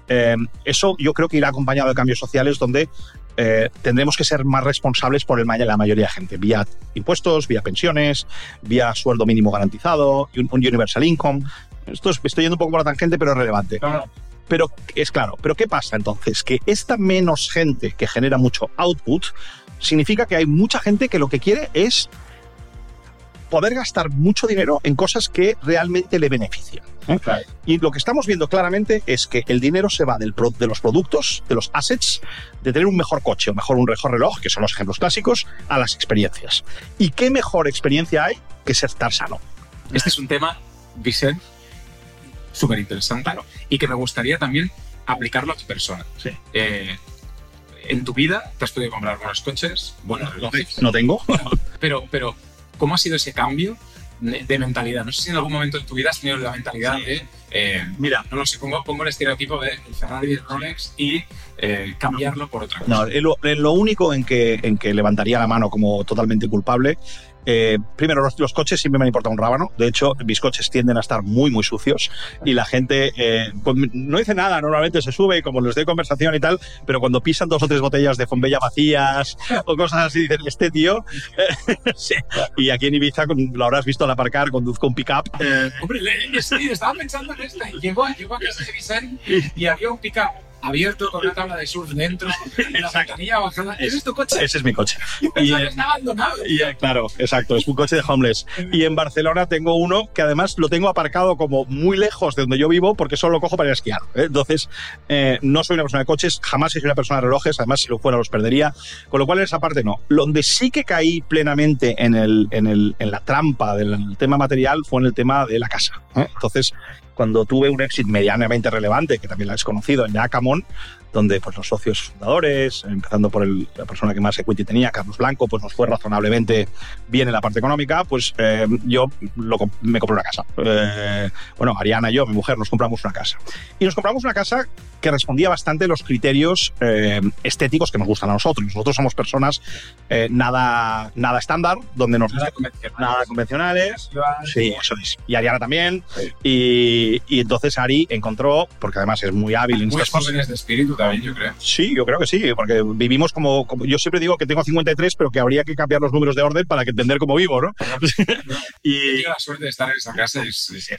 [0.07, 2.89] Eh, eso yo creo que irá acompañado de cambios sociales donde
[3.43, 7.61] eh, tendremos que ser más responsables por el la mayoría de gente, vía impuestos, vía
[7.63, 8.27] pensiones,
[8.61, 11.41] vía sueldo mínimo garantizado, un, un universal income.
[11.87, 13.79] Esto es- estoy yendo un poco por la tangente, pero es relevante.
[14.47, 16.43] Pero es claro, pero ¿qué pasa entonces?
[16.43, 19.25] Que esta menos gente que genera mucho output
[19.79, 22.09] significa que hay mucha gente que lo que quiere es
[23.51, 26.83] poder gastar mucho dinero en cosas que realmente le benefician.
[27.07, 27.19] ¿eh?
[27.19, 27.43] Claro.
[27.67, 30.65] Y lo que estamos viendo claramente es que el dinero se va del pro- de
[30.65, 32.21] los productos, de los assets,
[32.63, 35.45] de tener un mejor coche o mejor un mejor reloj, que son los ejemplos clásicos,
[35.69, 36.63] a las experiencias.
[36.97, 39.39] ¿Y qué mejor experiencia hay que ser estar sano?
[39.93, 40.57] Este es un tema,
[40.95, 41.39] Vicent,
[42.53, 43.29] súper interesante
[43.69, 44.71] y que me gustaría también
[45.05, 46.05] aplicarlo a tu persona.
[46.17, 46.29] Sí.
[46.53, 46.97] Eh,
[47.89, 51.21] en tu vida te has podido comprar buenos coches, buenos relojes, No tengo.
[51.79, 52.35] pero, pero
[52.81, 53.77] ¿cómo ha sido ese cambio
[54.21, 55.05] de, de mentalidad?
[55.05, 57.85] No sé si en algún momento en tu vida has tenido la mentalidad de, eh,
[57.99, 61.23] Mira, no lo sé, pongo, pongo el estereotipo de Ferrari y Rolex y
[61.59, 62.89] eh, cambiarlo por otra cosa.
[62.89, 66.97] No, lo, lo único en que, en que levantaría la mano como totalmente culpable,
[67.45, 69.71] eh, primero, los, los coches siempre me han importado un rábano.
[69.77, 72.11] De hecho, mis coches tienden a estar muy, muy sucios
[72.45, 74.61] y la gente eh, pues, no dice nada.
[74.61, 77.81] Normalmente se sube, como les doy conversación y tal, pero cuando pisan dos o tres
[77.81, 81.05] botellas de Fombella vacías o cosas así, dicen, este tío.
[81.95, 82.15] sí.
[82.57, 85.29] Y aquí en Ibiza, lo habrás visto al aparcar, conduzco un pickup.
[85.39, 86.11] Eh, Hombre, le-
[86.71, 87.69] estaba pensando en esta.
[87.69, 89.21] Y llegó, llegó a casa de Vicent
[89.55, 90.29] y había un pickup
[90.61, 92.29] abierto con una tabla de surf dentro,
[92.79, 93.73] la ventanilla bajada.
[93.75, 94.43] ¿Ese es tu coche?
[94.43, 94.97] ese es mi coche.
[95.21, 96.35] Y, que estaba abandonado.
[96.45, 98.45] Y, eh, claro, exacto, es un coche de homeless.
[98.71, 102.57] Y en Barcelona tengo uno que además lo tengo aparcado como muy lejos de donde
[102.57, 104.01] yo vivo porque solo lo cojo para ir a esquiar.
[104.15, 104.23] ¿eh?
[104.25, 104.69] Entonces,
[105.09, 107.81] eh, no soy una persona de coches, jamás he sido una persona de relojes, además
[107.81, 108.73] si lo fuera los perdería.
[109.09, 109.99] Con lo cual en esa parte no.
[110.09, 114.81] Donde sí que caí plenamente en, el, en, el, en la trampa del tema material
[114.85, 116.01] fue en el tema de la casa.
[116.15, 116.27] ¿eh?
[116.33, 116.73] Entonces,
[117.13, 120.63] cuando tuve un éxito medianamente relevante, que también lo has conocido, en Yacamón,
[121.13, 125.17] donde pues, los socios fundadores, empezando por el- la persona que más equity tenía, Carlos
[125.17, 126.69] Blanco, pues nos fue razonablemente
[127.09, 130.45] bien en la parte económica, pues eh, yo lo me compré una casa.
[130.57, 133.37] Eh, bueno, Ariana y yo, mi mujer, nos compramos una casa.
[133.77, 134.67] Y nos compramos una casa
[135.01, 138.65] que respondía bastante a los criterios eh, estéticos que nos gustan a nosotros.
[138.67, 139.61] Nosotros somos personas
[140.09, 142.99] eh, nada, nada estándar, donde nos Nada convencional.
[143.01, 144.09] nada convencionales.
[144.45, 145.17] Sí, eso es.
[145.27, 146.03] Y Ariana también.
[146.43, 150.95] Y, y entonces Ari encontró, porque además es muy hábil en Muy jóvenes de espíritu
[150.95, 151.53] también, yo creo.
[151.59, 155.15] Sí, yo creo que sí, porque vivimos como, como- Yo siempre digo que tengo 53,
[155.15, 157.71] pero que habría que cambiar los números de orden para que entender cómo vivo, ¿no?
[158.17, 160.43] Yo y la suerte de estar en esa casa.
[160.43, 160.89] Es, es-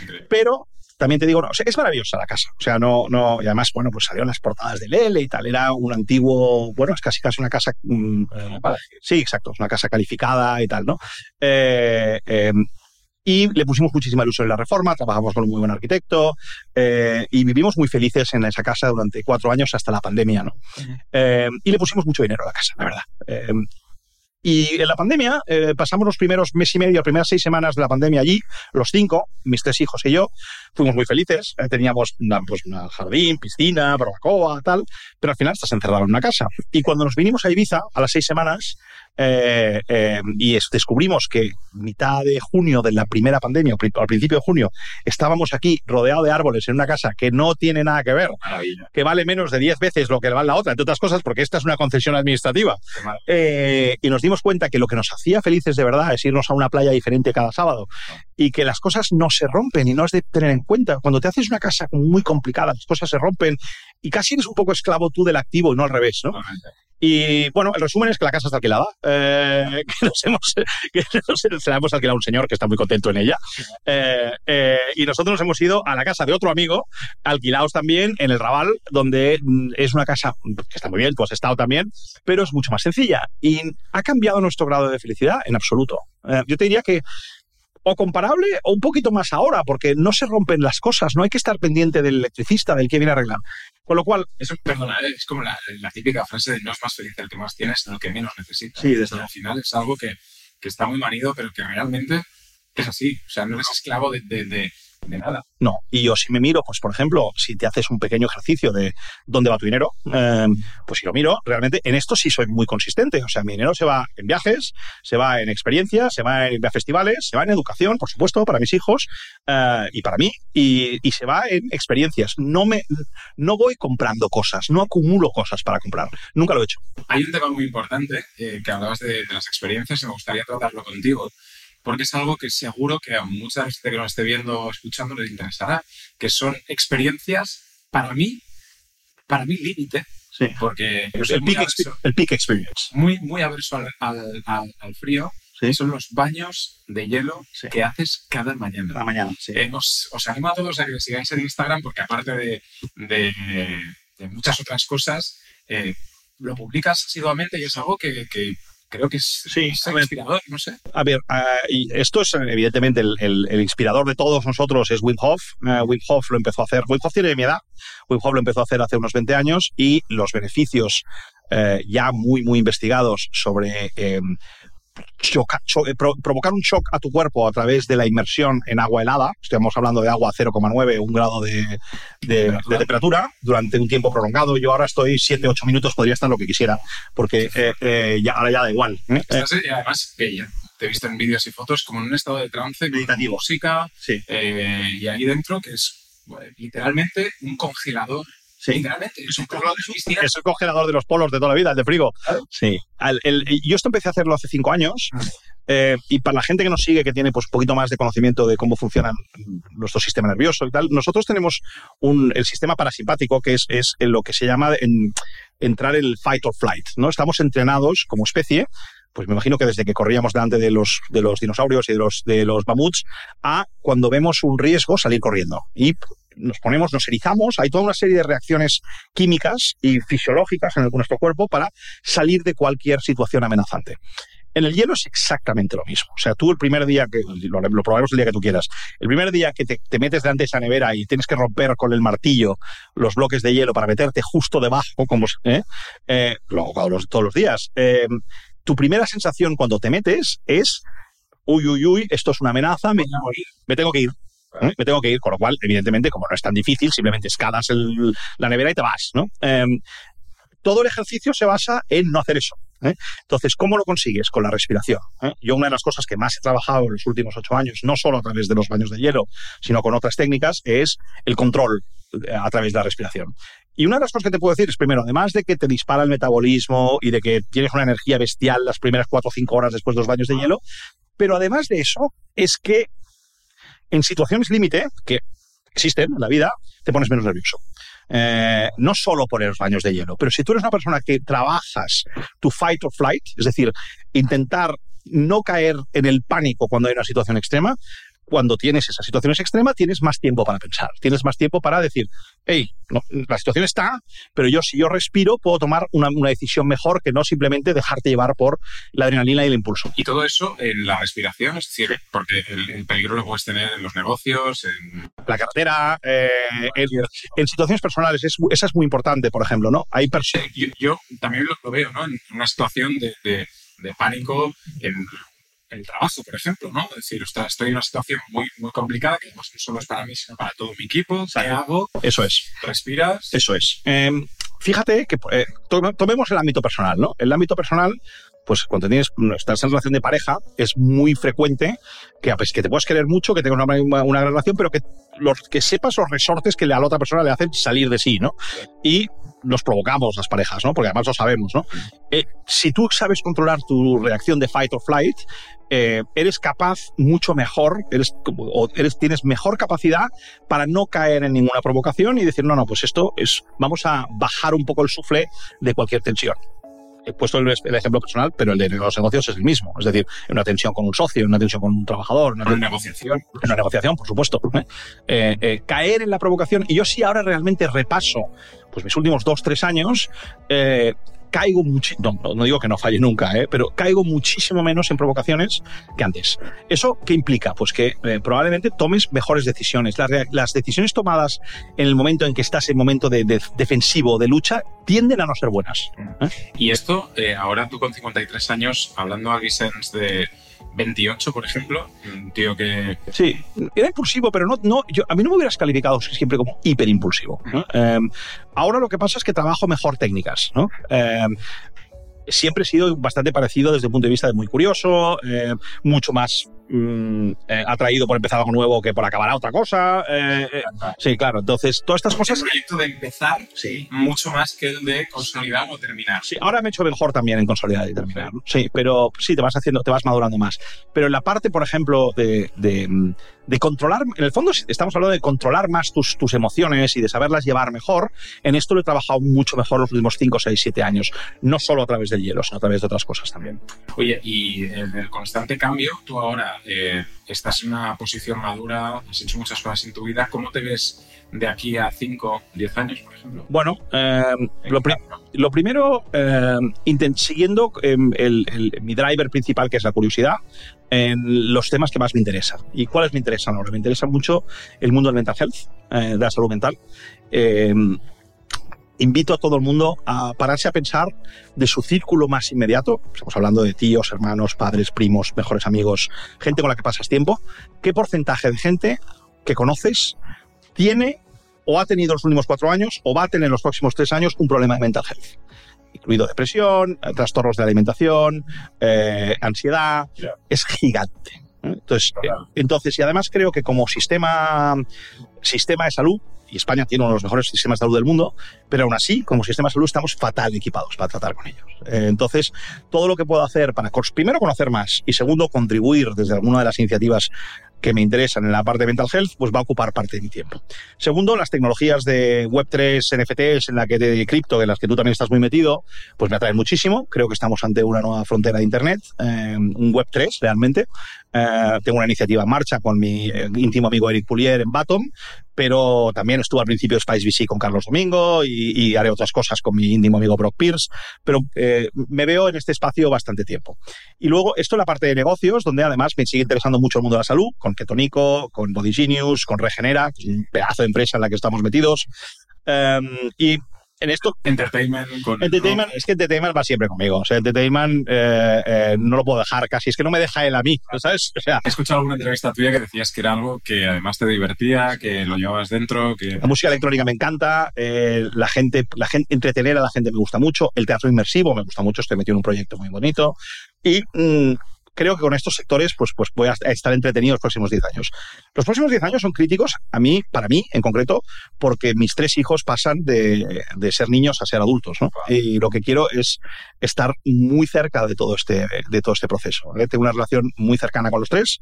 [0.00, 0.26] increíble.
[0.28, 2.48] Pero también te digo, no, o sea, es maravillosa la casa.
[2.58, 5.46] O sea, no, no, y además, bueno, pues salieron las portadas de Lele y tal.
[5.46, 7.72] Era un antiguo, bueno, es casi casi una casa.
[7.82, 8.58] mm, eh,
[9.02, 10.96] sí, exacto, es una casa calificada y tal, ¿no?
[11.40, 12.52] Eh, eh,
[13.26, 16.36] y le pusimos muchísima ilusión en la reforma, trabajamos con un muy buen arquitecto
[16.72, 20.52] eh, y vivimos muy felices en esa casa durante cuatro años hasta la pandemia, ¿no?
[21.10, 23.02] Eh, y le pusimos mucho dinero a la casa, la verdad.
[23.26, 23.52] Eh,
[24.48, 27.74] y en la pandemia eh, pasamos los primeros mes y medio, las primeras seis semanas
[27.74, 28.38] de la pandemia allí,
[28.72, 30.28] los cinco, mis tres hijos y yo,
[30.74, 31.54] fuimos muy felices.
[31.58, 34.84] eh, teníamos una, pues, una jardín, piscina, barbacoa, tal,
[35.20, 36.46] pero al final estás encerrado en una casa.
[36.72, 38.76] Y cuando nos vinimos a Ibiza a las seis semanas
[39.18, 44.36] eh, eh, y es- descubrimos que mitad de junio de la primera pandemia, al principio
[44.38, 44.70] de junio,
[45.06, 48.90] estábamos aquí rodeado de árboles en una casa que no tiene nada que ver, Maravilla.
[48.92, 51.40] que vale menos de 10 veces lo que vale la otra, entre otras cosas, porque
[51.40, 52.76] esta es una concesión administrativa.
[53.26, 56.50] Eh, y nos dimos cuenta que lo que nos hacía felices de verdad es irnos
[56.50, 57.86] a una playa diferente cada sábado
[58.36, 60.98] y que las cosas no se rompen y no es de tener en cuenta.
[61.00, 63.56] Cuando te haces una casa muy complicada, las cosas se rompen
[64.02, 66.32] y casi eres un poco esclavo tú del activo y no al revés, ¿no?
[66.98, 70.54] Y bueno, el resumen es que la casa está alquilada, eh, que, nos hemos,
[70.92, 73.36] que nos- se la hemos alquilado a un señor que está muy contento en ella.
[73.84, 76.86] Eh, eh, y nosotros nos hemos ido a la casa de otro amigo,
[77.22, 81.22] alquilados también en el Raval, donde mm, es una casa que está muy bien, tú
[81.22, 81.92] has estado también,
[82.24, 83.24] pero es mucho más sencilla.
[83.42, 83.60] Y
[83.92, 85.98] ha cambiado nuestro grado de felicidad en absoluto.
[86.26, 87.02] Eh, yo te diría que
[87.88, 91.28] o comparable o un poquito más ahora, porque no se rompen las cosas, no hay
[91.28, 93.38] que estar pendiente del electricista, del que viene a arreglar.
[93.84, 95.12] Con lo cual, Eso, perdona, ¿eh?
[95.16, 97.78] es como la, la típica frase de no es más feliz el que más tienes,
[97.78, 98.80] sino el que menos necesita.
[98.80, 100.16] Sí, desde al final es algo que,
[100.60, 102.22] que está muy manido, pero que realmente
[102.74, 103.20] es así.
[103.24, 104.72] O sea, no eres esclavo de, de, de,
[105.06, 105.42] de nada.
[105.58, 108.72] No, y yo si me miro, pues por ejemplo, si te haces un pequeño ejercicio
[108.72, 108.92] de
[109.26, 110.46] dónde va tu dinero, eh,
[110.86, 113.22] pues si lo miro, realmente en esto sí soy muy consistente.
[113.22, 116.60] O sea, mi dinero se va en viajes, se va en experiencias, se va en
[116.72, 119.06] festivales, se va en educación, por supuesto, para mis hijos
[119.46, 122.34] eh, y para mí, y, y se va en experiencias.
[122.36, 122.82] No, me,
[123.36, 126.08] no voy comprando cosas, no acumulo cosas para comprar.
[126.34, 126.80] Nunca lo he hecho.
[127.08, 130.44] Hay un tema muy importante eh, que hablabas de, de las experiencias y me gustaría
[130.44, 131.30] tratarlo contigo,
[131.86, 135.14] porque es algo que seguro que a mucha gente que nos esté viendo o escuchando
[135.14, 135.84] les interesará,
[136.18, 138.42] que son experiencias para mí,
[139.28, 140.04] para mí límite,
[140.36, 140.48] Sí.
[140.58, 142.82] porque El peak, averso, el peak experience.
[142.92, 145.72] muy, muy averso al, al- al- al frío, Sí.
[145.72, 147.68] son los baños de hielo Sí.
[147.70, 148.92] que haces cada mañana.
[148.92, 149.52] La mañana, sí.
[149.54, 152.62] Eh, os, os animo a todos a que sigáis en Instagram porque aparte de,
[152.96, 153.80] de-
[154.18, 155.94] de muchas otras cosas, eh,
[156.40, 158.54] lo publicas asiduamente y es algo que, que
[158.88, 160.76] creo que es, Sí, es inspirador, no sé.
[160.92, 165.00] A ver, ah, y esto es evidentemente el, el- el inspirador de todos nosotros es
[165.02, 165.42] Wim Hof.
[165.66, 167.58] Eh, Wim Hof lo empezó a hacer, Wim Hof tiene mi edad,
[168.08, 171.02] Wim Hof lo empezó a hacer hace unos 20 años y los beneficios
[171.50, 174.20] eh, ya muy, muy investigados sobre eh,
[175.20, 178.60] choca- cho- eh, pro- provocar un shock a tu cuerpo a través de la inmersión
[178.66, 181.62] en agua helada, estamos hablando de agua a 0,9, un grado de,
[182.22, 184.56] de- de temperatura durante un tiempo prolongado.
[184.56, 186.78] Yo ahora estoy 7, 8 minutos, podría estar lo que quisiera,
[187.14, 188.98] porque eh, eh, ya, ahora ya da igual.
[189.08, 192.36] Estás, eh, además, ya te he visto en vídeos y fotos como en un estado
[192.38, 193.34] de trance, Meditativo.
[193.36, 196.02] música, sí, y ahí dentro que es
[196.56, 198.26] literalmente un congelador.
[198.58, 198.74] Sí.
[198.74, 200.20] Literalmente, es un una piscina.
[200.22, 202.12] Es el congelador de los polos de toda la vida, el de frigo.
[202.24, 202.44] Claro.
[202.50, 202.78] Sí.
[202.98, 205.10] Al- el- yo esto empecé a hacerlo hace cinco años.
[205.12, 205.20] Ah.
[205.68, 207.96] eh, y para la gente que nos sigue, que tiene pues un poquito más de
[207.96, 209.10] conocimiento de cómo funciona
[209.72, 211.60] nuestro sistema nervioso y tal, nosotros tenemos
[211.98, 215.12] un, el sistema parasimpático, que es, es en lo que se llama en-
[215.58, 216.86] entrar en el fight or flight.
[216.96, 217.08] ¿no?
[217.08, 218.66] Estamos entrenados como especie,
[219.12, 221.98] pues me imagino que desde que corríamos delante de los, de los dinosaurios y de
[221.98, 223.02] los, de los mamuts,
[223.42, 225.62] a cuando vemos un riesgo salir corriendo.
[225.74, 225.94] Y
[226.36, 228.80] nos ponemos, nos erizamos, hay toda una serie de reacciones
[229.14, 231.70] químicas y fisiológicas en nuestro cuerpo para
[232.02, 233.96] salir de cualquier situación amenazante.
[234.54, 236.12] En el hielo es exactamente lo mismo.
[236.14, 238.66] O sea, tú el primer día que, lo, lo probaremos el día que tú quieras,
[239.00, 241.76] el primer día que te, te metes delante de esa nevera y tienes que romper
[241.76, 242.56] con el martillo
[242.94, 245.60] los bloques de hielo para meterte justo debajo, como, ¿eh?
[246.06, 248.06] Eh, lo hago los- todos los días, eh,
[248.64, 250.82] tu primera sensación cuando te metes es,
[251.44, 253.04] uy, uy, uy, esto es una amenaza, me,
[253.66, 254.10] me tengo que ir.
[254.60, 257.68] Me tengo que ir, con lo cual, evidentemente, como no es tan difícil, simplemente escalas
[258.38, 259.26] la nevera y te vas, ¿no?
[259.40, 259.80] Em,
[260.62, 262.56] todo el ejercicio se basa en no hacer eso.
[262.82, 262.94] ¿eh?
[263.22, 264.30] Entonces, ¿cómo lo consigues?
[264.30, 264.98] Con la respiración.
[265.22, 265.32] ¿eh?
[265.40, 267.96] Yo una de las cosas que más he trabajado en los últimos ocho años, no
[267.96, 269.24] solo a través de los baños de hielo,
[269.60, 271.84] sino con otras técnicas, es el control
[272.26, 273.34] eh, a través de la respiración.
[273.76, 275.66] Y una de las cosas que te puedo decir es, primero, además de que te
[275.66, 279.56] dispara el metabolismo y de que tienes una energía bestial las primeras cuatro o cinco
[279.56, 280.60] horas después de los baños de hielo,
[281.16, 282.86] pero además de eso, es que
[283.90, 285.20] en situaciones límite, que
[285.70, 286.50] existen en la vida,
[286.84, 287.58] te pones menos nervioso.
[288.08, 291.18] Eh, no solo por los baños de hielo, pero si tú eres una persona que
[291.20, 292.04] trabajas
[292.38, 293.72] tu fight or flight, es decir,
[294.12, 297.74] intentar no caer en el pánico cuando hay una situación extrema,
[298.26, 302.06] cuando tienes esas situaciones extremas, tienes más tiempo para pensar, tienes más tiempo para decir,
[302.44, 304.00] hey, no, la situación está,
[304.34, 308.10] pero yo si yo respiro puedo tomar una, una decisión mejor que no simplemente dejarte
[308.10, 308.58] llevar por
[308.92, 309.92] la adrenalina y el impulso.
[309.96, 313.70] Y todo eso en la respiración, es decir, porque el, el peligro lo puedes tener
[313.76, 315.10] en los negocios, en...
[315.26, 316.28] La carretera, eh,
[316.74, 316.88] en,
[317.36, 319.84] en situaciones personales, es, esa es muy importante, por ejemplo, ¿no?
[319.90, 320.08] Hay.
[320.54, 322.04] Yo, yo también lo, lo veo, ¿no?
[322.04, 323.46] En una situación de, de-
[323.78, 324.94] de pánico en
[325.70, 326.82] el trabajo, por ejemplo, ¿no?
[326.90, 330.06] Es decir, ostras, estoy en una situación muy, muy complicada, que no solo es para
[330.06, 331.26] mí, sino para todo mi equipo.
[331.32, 331.88] ¿Qué hago?
[332.02, 332.52] Eso es.
[332.62, 333.28] Respiras.
[333.32, 333.82] Eso es.
[333.84, 334.10] Eh,
[334.60, 337.14] fíjate que eh, to- tomemos el ámbito personal, ¿no?
[337.18, 337.92] El ámbito personal,
[338.46, 341.76] pues cuando tienes, estás en relación de pareja, es muy frecuente
[342.22, 344.80] que, pues, que te puedas querer mucho, que tengas una, una- relación, pero que,
[345.18, 348.18] los, que sepas los resortes que a la otra persona le hacen salir de sí,
[348.20, 348.34] ¿no?
[348.84, 349.08] Y
[349.46, 350.74] nos provocamos las parejas, ¿no?
[350.74, 351.64] Porque además lo sabemos, ¿no?
[352.10, 355.16] Eh, si tú sabes controlar tu reacción de fight or flight,
[355.70, 360.06] eh, eres capaz mucho mejor, eres, o eres, tienes mejor capacidad
[360.48, 364.06] para no caer en ninguna provocación y decir, no, no, pues esto es, vamos a
[364.10, 365.28] bajar un poco el sufle
[365.60, 366.34] de cualquier tensión.
[367.08, 369.72] He puesto el, el ejemplo personal, pero el de los negocios es el mismo.
[369.78, 372.40] Es decir, en una tensión con un socio, en una tensión con un trabajador, en
[372.42, 373.18] una, Una negociación.
[373.18, 374.40] en una negociación, por supuesto.
[375.06, 376.64] eh, caer en la provocación.
[376.66, 378.22] Y yo sí ahora realmente repaso
[378.76, 380.10] pues mis últimos dos, tres años,
[380.50, 380.92] eh,
[381.30, 383.48] caigo muchísimo, no, no digo que no falle nunca, ¿eh?
[383.50, 385.62] pero caigo muchísimo menos en provocaciones
[385.96, 386.38] que antes.
[386.68, 387.54] ¿Eso qué implica?
[387.54, 389.96] Pues que eh, probablemente tomes mejores decisiones.
[389.96, 391.40] Las, las decisiones tomadas
[391.78, 395.26] en el momento en que estás en momento de, de defensivo, de lucha, tienden a
[395.26, 395.90] no ser buenas.
[396.58, 400.28] Y esto, eh, ahora tú con 53 años, hablando a Gisens de
[400.76, 402.98] 28, por ejemplo, un tío que...
[403.10, 403.36] Sí,
[403.74, 407.40] era impulsivo, pero no, no yo, a mí no me hubieras calificado siempre como hiperimpulsivo.
[407.72, 407.98] Eh,
[408.54, 410.52] ahora lo que pasa es que trabajo mejor técnicas.
[410.54, 410.68] ¿no?
[410.90, 411.26] Eh,
[412.28, 416.12] siempre he sido bastante parecido desde el punto de vista de muy curioso, eh, mucho
[416.12, 420.04] más mm, eh, atraído por empezar algo nuevo que por acabar a otra cosa.
[420.08, 420.62] eh, eh,
[420.98, 421.40] sí, claro.
[421.40, 422.40] Entonces, todas estas El cosas.
[422.40, 423.88] proyecto de empezar Sí.
[423.90, 426.20] mucho más que el de consolidar o terminar.
[426.24, 428.30] Sí, ahora me he hecho mejor también en consolidar y terminar.
[428.44, 430.58] Sí, pero sí, te vas haciendo, te vas madurando más.
[430.92, 433.14] Pero en la parte, por ejemplo, de, de, mm,
[433.46, 437.08] de controlar, en el fondo estamos hablando de controlar más tus, tus emociones y de
[437.08, 438.10] saberlas llevar mejor.
[438.42, 441.12] En esto lo he trabajado mucho mejor los últimos 5, 6, 7 años.
[441.42, 443.60] No solo a través del hielo, sino a través de otras cosas también.
[443.96, 449.22] Oye, y en el constante cambio, tú ahora eh, estás en una posición madura, has
[449.22, 450.28] hecho muchas cosas en tu vida.
[450.30, 453.44] ¿Cómo te ves de aquí a 5, 10 años, por ejemplo?
[453.48, 454.22] Bueno, eh,
[454.70, 454.94] lo, pri-
[455.32, 460.36] lo primero, inten- siguiendo el- el- mi driver principal, que es la curiosidad,
[460.88, 462.60] en los temas que más me interesan.
[462.72, 463.70] ¿Y cuáles me interesan ahora?
[463.72, 464.44] Me interesa mucho
[464.80, 465.54] el mundo del mental health,
[465.90, 466.78] eh, de la salud mental.
[468.98, 471.08] Invito a todo el mundo a pararse a pensar
[471.54, 476.08] de su círculo más inmediato, estamos hablando de tíos, hermanos, padres, primos, mejores amigos,
[476.40, 477.38] gente con la que pasas tiempo,
[477.82, 478.98] qué porcentaje de gente
[479.44, 480.16] que conoces
[480.72, 481.20] tiene
[481.66, 483.94] o ha tenido en los últimos cuatro años o va a tener en los próximos
[483.94, 485.40] tres años un problema de mental health,
[485.92, 488.46] incluido depresión, eh, trastornos de alimentación,
[488.80, 490.08] eh, ansiedad,
[490.48, 491.42] es gigante.
[491.62, 494.74] Entonces, eh, entonces, y además creo que como sistema,
[495.42, 498.34] sistema de salud, y España tiene uno de los mejores sistemas de salud del mundo,
[498.68, 501.64] pero aún así, como sistema de salud, estamos fatal equipados para tratar con ellos.
[501.86, 502.52] Eh, entonces,
[502.90, 506.64] todo lo que puedo hacer para, primero, conocer más y segundo, contribuir desde alguna de
[506.64, 507.30] las iniciativas
[507.80, 510.22] que me interesan en la parte de mental health, pues va a ocupar parte de
[510.22, 510.62] mi tiempo.
[510.98, 514.96] Segundo, las tecnologías de Web3, NFTs, en la que de cripto, en las que tú
[514.96, 515.84] también estás muy metido,
[516.16, 517.06] pues me atraen muchísimo.
[517.06, 520.86] Creo que estamos ante una nueva frontera de Internet, eh, un Web3 realmente.
[521.32, 525.02] Eh, tengo una iniciativa en marcha con mi eh, íntimo amigo Eric Pulier en Batom,
[525.56, 529.32] pero también estuve al principio de Spice VC con Carlos Domingo y, y haré otras
[529.32, 530.88] cosas con mi íntimo amigo Brock Pierce,
[531.24, 533.78] pero eh, me veo en este espacio bastante tiempo.
[534.18, 537.02] Y luego, esto es la parte de negocios, donde además me sigue interesando mucho el
[537.02, 540.82] mundo de la salud, con Ketonico, con Body Genius, con Regenera, que es un pedazo
[540.82, 542.06] de empresa en la que estamos metidos.
[542.66, 543.58] Em, y
[544.00, 545.42] en esto, Entertainment con...
[545.42, 547.18] Entertainment, es que Entertainment va siempre conmigo.
[547.18, 549.90] O sea, Entertainment eh, eh, no lo puedo dejar casi.
[549.90, 551.32] Es que no me deja él a mí, ¿sabes?
[551.36, 554.26] O sea, He escuchado alguna entrevista tuya que decías que era algo que además te
[554.26, 556.38] divertía, que lo llevabas dentro, que...
[556.40, 560.18] la música electrónica me encanta, eh, la gente, la gente, entretener a la gente me
[560.18, 563.34] gusta mucho, el teatro inmersivo me gusta mucho, estoy metido en un proyecto muy bonito
[563.82, 564.54] y mm,
[564.96, 568.10] creo que con estos sectores pues, pues voy a estar entretenido los próximos 10 años.
[568.54, 571.22] Los próximos 10 años son críticos a mí, para mí en concreto,
[571.58, 575.10] porque mis tres hijos pasan de, de ser niños a ser adultos, ¿no?
[575.28, 576.38] Y lo que quiero es
[576.80, 579.68] estar muy cerca de todo este, de todo este proceso.
[579.68, 579.86] ¿vale?
[579.86, 581.58] Tengo una relación muy cercana con los tres,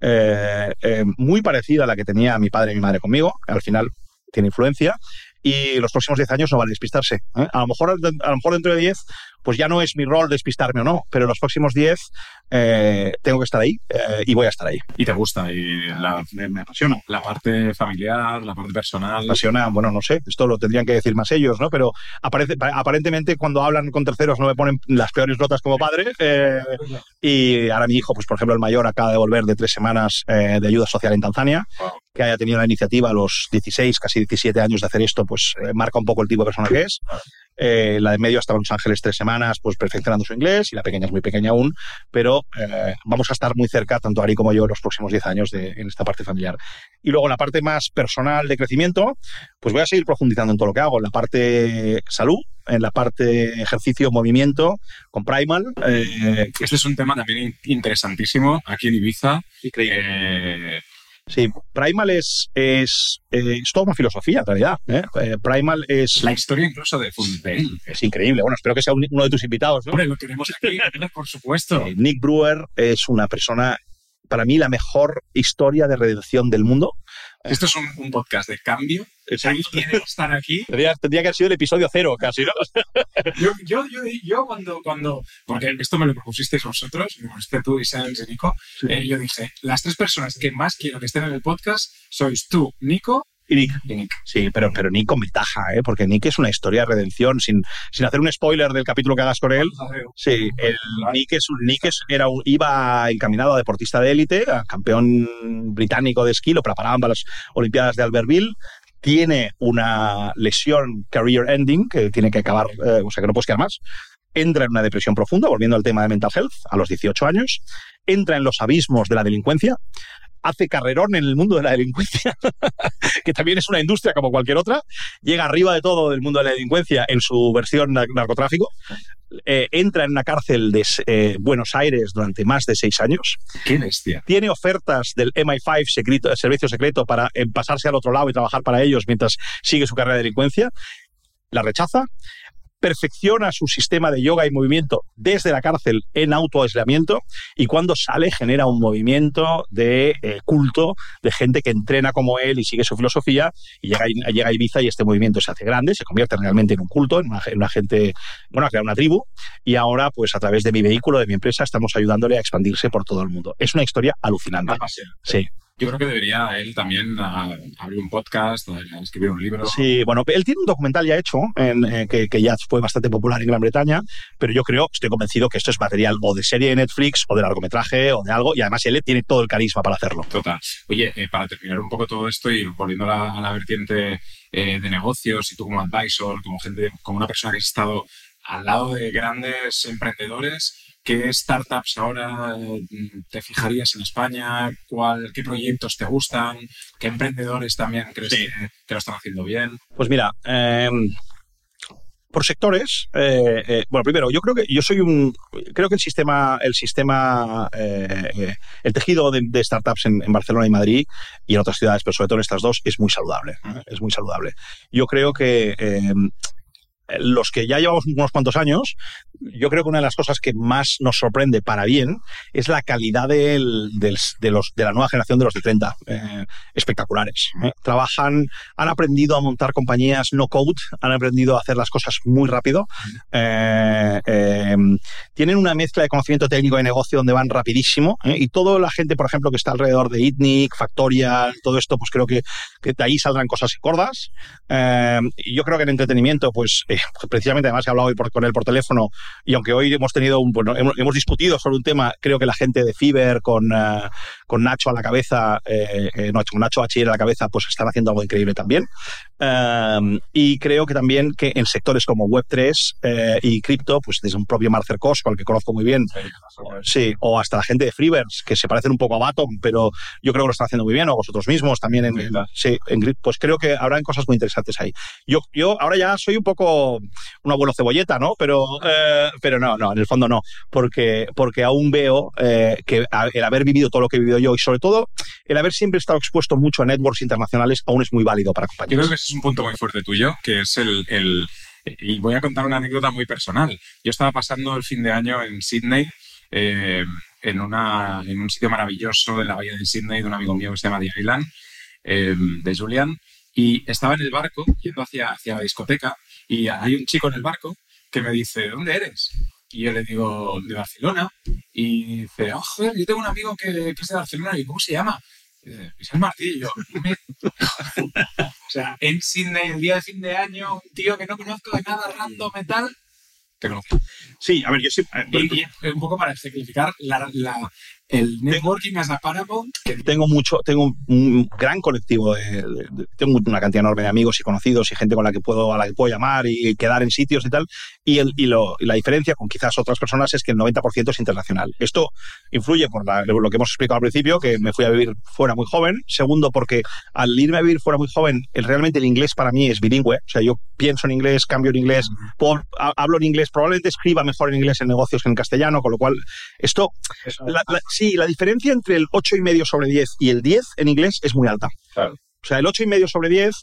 [0.00, 3.34] eh, eh, muy parecida a la que tenía mi padre y mi madre conmigo.
[3.46, 3.88] Al final
[4.32, 4.96] tiene influencia.
[5.48, 7.16] Y los próximos 10 años no vale despistarse.
[7.36, 7.46] ¿eh?
[7.52, 8.98] A, lo mejor, a lo mejor dentro de 10,
[9.42, 12.00] pues ya no es mi rol despistarme o no, pero los próximos 10
[12.50, 14.78] eh, tengo que estar ahí eh, y voy a estar ahí.
[14.96, 16.96] Y te gusta, y la, Me, apasiona.
[17.08, 19.20] la parte familiar, la parte personal...
[19.20, 21.70] Me apasiona, bueno, no sé, esto lo tendrían que decir más ellos, ¿no?
[21.70, 25.78] Pero aparece, pa- aparentemente cuando hablan con terceros no me ponen las peores notas como
[25.78, 26.10] padre.
[26.18, 26.60] eh,
[27.20, 30.24] y ahora mi hijo, pues por ejemplo, el mayor acaba de volver de tres semanas
[30.26, 31.90] eh, de ayuda social en Tanzania, Wow.
[32.16, 35.54] Que haya tenido la iniciativa a los 16, casi 17 años de hacer esto, pues
[35.64, 37.00] eh, marca un poco el tipo de persona que es.
[37.58, 40.82] Eh, la de medio en Los Ángeles tres semanas, pues perfeccionando su inglés, y la
[40.82, 41.72] pequeña es muy pequeña aún,
[42.10, 45.24] pero eh, vamos a estar muy cerca, tanto Ari como yo, en los próximos 10
[45.26, 46.56] años de, en esta parte familiar.
[47.02, 49.16] Y luego en la parte más personal de crecimiento,
[49.60, 52.82] pues voy a seguir profundizando en todo lo que hago, en la parte salud, en
[52.82, 54.74] la parte ejercicio, movimiento,
[55.10, 55.64] con Primal.
[55.86, 59.40] eh, Este es un tema también in- interesantísimo aquí en Ibiza.
[59.62, 60.82] increíble.
[61.28, 64.78] Sí, Primal es, es, eh, es toda una filosofía, en realidad.
[64.86, 65.02] ¿eh?
[65.20, 67.64] Eh, Primal es, la historia incluso de Fundale.
[67.84, 68.42] es increíble.
[68.42, 69.84] Bueno, espero que sea un- uno de tus invitados.
[69.86, 69.92] ¿no?
[69.92, 70.78] Hombre, lo tenemos aquí,
[71.14, 71.84] por supuesto.
[71.96, 73.76] Nick Brewer es una persona,
[74.28, 76.92] para mí, la mejor historia de redención del mundo.
[77.48, 79.06] Esto es un, un podcast de cambio.
[79.44, 80.64] Ahí tiene que estar aquí.
[80.64, 82.52] Tendría, tendría que haber sido el episodio cero, casi, ¿no?
[83.40, 87.80] Yo, yo, yo, yo cuando, cuando, porque esto me lo propusisteis vosotros, me propusiste tú
[87.80, 88.54] y Sans y Nico,
[88.88, 92.46] eh, yo dije, las tres personas que más quiero que estén en el podcast sois
[92.46, 93.70] tú, Nico Y Nick.
[93.84, 94.14] y Nick.
[94.24, 95.80] Sí, pero, pero Nick con ventaja, ¿eh?
[95.84, 99.22] porque Nick es una historia de redención, sin, sin hacer un spoiler del capítulo que
[99.22, 99.68] hagas con él.
[100.16, 100.76] Sí, el
[101.12, 105.28] Nick, es, un- Nick es- era, iba encaminado a deportista de élite, a campeón
[105.74, 108.52] británico de esquí, lo preparaban para las Olimpiadas de Albertville.
[109.00, 113.46] Tiene una lesión career ending que tiene que acabar, eh, o sea que no puedes
[113.46, 113.78] quedar más.
[114.34, 117.60] Entra en una depresión profunda, volviendo al tema de mental health, a los 18 años.
[118.06, 119.76] Entra en los abismos de la delincuencia.
[120.42, 122.34] Hace carrerón en el mundo de la delincuencia,
[123.24, 124.80] que también es una industria como cualquier otra.
[125.22, 128.68] Llega arriba de todo del mundo de la delincuencia en su versión nar- narcotráfico
[129.44, 133.76] eh, entra en una cárcel de eh, Buenos Aires durante más de seis años, Qué
[133.76, 134.22] bestia.
[134.24, 138.62] tiene ofertas del MI5, secreto, servicio secreto, para eh, pasarse al otro lado y trabajar
[138.62, 140.70] para ellos mientras sigue su carrera de delincuencia,
[141.50, 142.04] la rechaza,
[142.86, 147.22] perfecciona su sistema de yoga y movimiento desde la cárcel en autoaislamiento
[147.56, 152.60] y cuando sale genera un movimiento de eh, culto de gente que entrena como él
[152.60, 153.50] y sigue su filosofía
[153.82, 156.80] y llega, llega a Ibiza y este movimiento se hace grande, se convierte realmente en
[156.80, 158.14] un culto, en una, gente,
[158.50, 159.24] bueno, a crear una tribu
[159.64, 162.88] y ahora pues a través de mi vehículo, de mi empresa, estamos ayudándole a expandirse
[162.88, 163.56] por todo el mundo.
[163.58, 164.74] Es una historia alucinante.
[165.24, 165.44] Sí.
[165.78, 168.66] Yo creo que debería él también ah, abrir un podcast,
[169.02, 169.66] escribir un libro.
[169.66, 173.10] Sí, bueno, él tiene un documental ya hecho, en, eh, que, que, ya fue bastante
[173.10, 174.00] popular en Gran Bretaña,
[174.38, 177.36] pero yo creo, estoy convencido que esto es material o de serie de Netflix o
[177.36, 180.22] de largometraje o de algo, y además él tiene todo el carisma para hacerlo.
[180.30, 180.58] Total.
[180.88, 184.18] Oye, eh, para terminar un poco todo esto y volviendo a la, vertiente
[184.52, 188.06] eh, de negocios, y tú como advisor, como gente, como una persona que has estado
[188.44, 194.68] al lado de grandes emprendedores, ¿Qué startups ahora mm, te fijarías en España?
[194.88, 196.58] ¿Cuál, ¿Qué proyectos te gustan?
[196.98, 198.48] ¿Qué emprendedores también crees que,
[198.92, 199.78] lo están haciendo bien?
[199.94, 201.08] Pues mira, em,
[202.32, 205.32] por sectores, eh, eh, bueno, primero, yo creo que yo soy un,
[205.72, 211.06] creo que el sistema, el sistema, eh, el tejido de, startups en, Barcelona y Madrid
[211.46, 213.54] y en otras ciudades, pero sobre todo en estas dos, es muy saludable,
[213.86, 214.54] es muy saludable.
[214.90, 216.30] Yo creo que em,
[217.18, 218.96] los que ya llevamos unos cuantos años,
[219.40, 222.18] yo creo que una de las cosas que más nos sorprende para bien
[222.52, 225.96] es la calidad de, los, de la nueva generación de los de 30.
[226.06, 226.44] Eh,
[226.74, 227.50] espectaculares.
[227.62, 227.72] ¿eh?
[227.82, 228.46] Trabajan,
[228.76, 232.86] han aprendido a montar compañías no code, han aprendido a hacer las cosas muy rápido.
[233.32, 234.76] Eh,
[235.34, 238.18] tienen una mezcla de conocimiento técnico y negocio donde van rapidísimo.
[238.24, 242.10] y toda la gente, por ejemplo, que está alrededor de ITNIC, Factorial, todo esto, pues
[242.10, 242.42] creo que,
[242.82, 244.30] de ahí saldrán cosas gordas.
[245.36, 246.84] y yo creo que en entretenimiento, pues
[247.28, 249.08] precisamente además he hablado hoy con él por teléfono
[249.44, 252.54] y aunque hoy hemos tenido un, bueno, hemos, discutido sobre un tema, creo que la
[252.54, 254.02] gente de Fiverr con, eh,
[254.46, 257.66] con Nacho a la cabeza, eh, eh, no, con Nacho Bachiller a la cabeza, pues
[257.68, 258.86] están haciendo algo increíble también.
[260.32, 264.70] y creo que también que en sectores como Web3 y cripto, pues desde un propio
[264.70, 266.04] Marcel Cos, al que conozco muy bien,
[266.82, 269.90] sí, o hasta la gente de Freeverse, que se parecen un poco a Batom, pero
[270.22, 272.14] yo creo que lo están haciendo muy bien, o vosotros mismos también en,
[272.52, 274.92] sí, en, pues creo que habrán cosas muy interesantes ahí.
[275.26, 278.34] Yo, yo ahora ya soy un poco un abuelo cebolleta, ¿no?
[278.38, 283.06] Pero, eh, pero no, no, en el fondo no, porque, porque aún veo eh, que
[283.32, 285.08] el haber vivido todo lo que he vivido yo y sobre todo
[285.44, 289.04] el haber siempre estado expuesto mucho a networks internacionales aún es muy válido para compañeros.
[289.04, 291.46] Yo creo que ese es un punto muy fuerte tuyo, que es el, el
[291.84, 293.78] y voy a contar una anécdota muy personal.
[294.02, 296.06] Yo estaba pasando el fin de año en Sydney,
[296.50, 297.04] eh,
[297.42, 300.72] en, una, en un sitio maravilloso de la bahía de Sydney, de un amigo mío
[300.72, 301.46] que se llama The Island,
[302.02, 303.16] de Julian,
[303.56, 306.14] y estaba en el barco yendo hacia, hacia la discoteca
[306.48, 307.74] y hay un chico en el barco
[308.10, 309.30] que me dice, ¿de dónde eres?
[309.70, 311.28] Y yo le digo, de Barcelona.
[311.72, 314.58] Y dice, oh, joder, yo tengo un amigo que, que es de Barcelona.
[314.58, 315.20] ¿Y cómo se llama?
[315.62, 316.70] Y dice, es el Martillo.
[317.42, 321.76] o sea, en Sydney, el día de fin de año, un tío que no conozco
[321.76, 322.96] de nada random metal,
[323.58, 323.98] te conozco.
[324.38, 325.02] Sí, a ver, yo sí.
[325.32, 327.30] y, un poco para ejemplificar la,
[328.08, 329.74] el networking as a Paramount.
[330.04, 332.64] Tengo mucho, tengo un gran colectivo, de,
[333.16, 335.78] tengo una cantidad enorme de amigos y conocidos y gente con la que puedo, a
[335.78, 337.66] la que puedo llamar y quedar en sitios y tal.
[338.04, 341.18] Y, el, y, lo, la diferencia con quizás otras personas es que el 90% es
[341.18, 341.72] internacional.
[341.78, 342.10] Esto
[342.52, 345.66] influye por lo que hemos explicado al principio, que me fui a vivir fuera muy
[345.68, 346.02] joven.
[346.06, 346.82] Segundo, porque
[347.14, 350.16] al irme a vivir fuera muy joven, el, realmente el inglés para mí es bilingüe.
[350.16, 352.06] O sea, yo pienso en inglés, cambio en inglés,
[352.96, 355.98] hablo en inglés, probablemente escriba mejor en inglés en negocios que en castellano, con lo
[355.98, 356.14] cual
[356.58, 356.90] esto,
[357.96, 361.48] Sí, la diferencia entre el 8,5 sobre 10 y el 10 en inglés es muy
[361.48, 361.68] alta.
[361.96, 363.54] O sea, el 8,5 sobre 10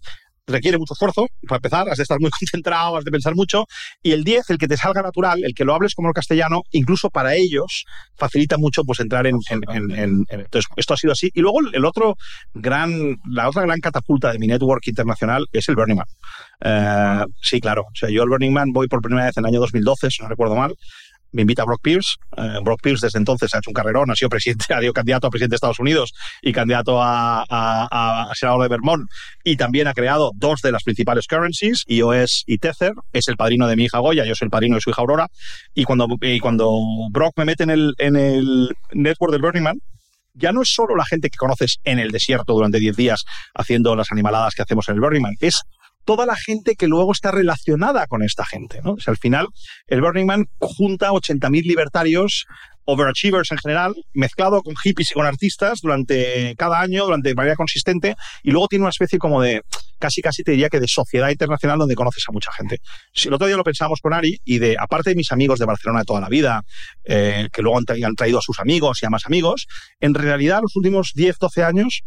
[0.48, 3.66] requiere mucho esfuerzo, para empezar, has de estar muy concentrado, has de pensar mucho,
[4.02, 6.64] y el 10, el que te salga natural, el que lo hables como el castellano,
[6.72, 11.60] incluso para ellos facilita mucho pues entrar en, entonces esto ha sido así, y luego
[11.72, 12.16] el otro
[12.56, 16.08] gran, la otra gran catapulta de mi network internacional es el Burning Man.
[16.60, 19.50] Eh, sí, claro, o sea, yo al Burning Man voy por primera vez en el
[19.50, 20.74] año 2012, si no recuerdo mal,
[21.34, 22.16] me invita a Brock Pierce.
[22.38, 25.28] Eh, Brock Pierce desde entonces ha hecho un carrerón, ha sido presidente, ha sido candidato
[25.28, 29.10] a presidente de Estados Unidos y candidato a, senador de Vermont
[29.44, 32.94] y también ha creado dos de las principales currencies, iOS y Tether.
[33.12, 35.28] Es el padrino de mi hija Goya, yo soy el padrino de su hija Aurora.
[35.74, 36.08] Y cuando,
[36.42, 36.80] cuando
[37.12, 39.80] Brock me mete en el, en el network del Burning Man,
[40.34, 43.24] ya no es solo la gente que conoces en el desierto durante 10 días
[43.54, 45.62] haciendo las animaladas que hacemos en el Burning Man, es
[46.06, 48.82] toda la gente que luego está relacionada con esta gente.
[48.84, 48.94] ¿no?
[48.94, 49.48] O sea, al final,
[49.88, 52.46] el Burning Man junta 80.000 libertarios
[52.86, 57.56] overachievers en general, mezclado con hippies y con artistas durante cada año, durante de manera
[57.56, 59.62] consistente, y luego tiene una especie como de,
[60.00, 62.80] casi casi te diría que de sociedad internacional donde conoces a mucha gente.
[63.14, 65.66] Si el otro día lo pensamos con Ari, y de, aparte de mis amigos de
[65.66, 66.64] Barcelona de toda la vida,
[67.06, 69.68] eh, que luego han, han, traído a sus amigos y a más amigos,
[70.00, 72.04] en realidad los últimos 10, 12 años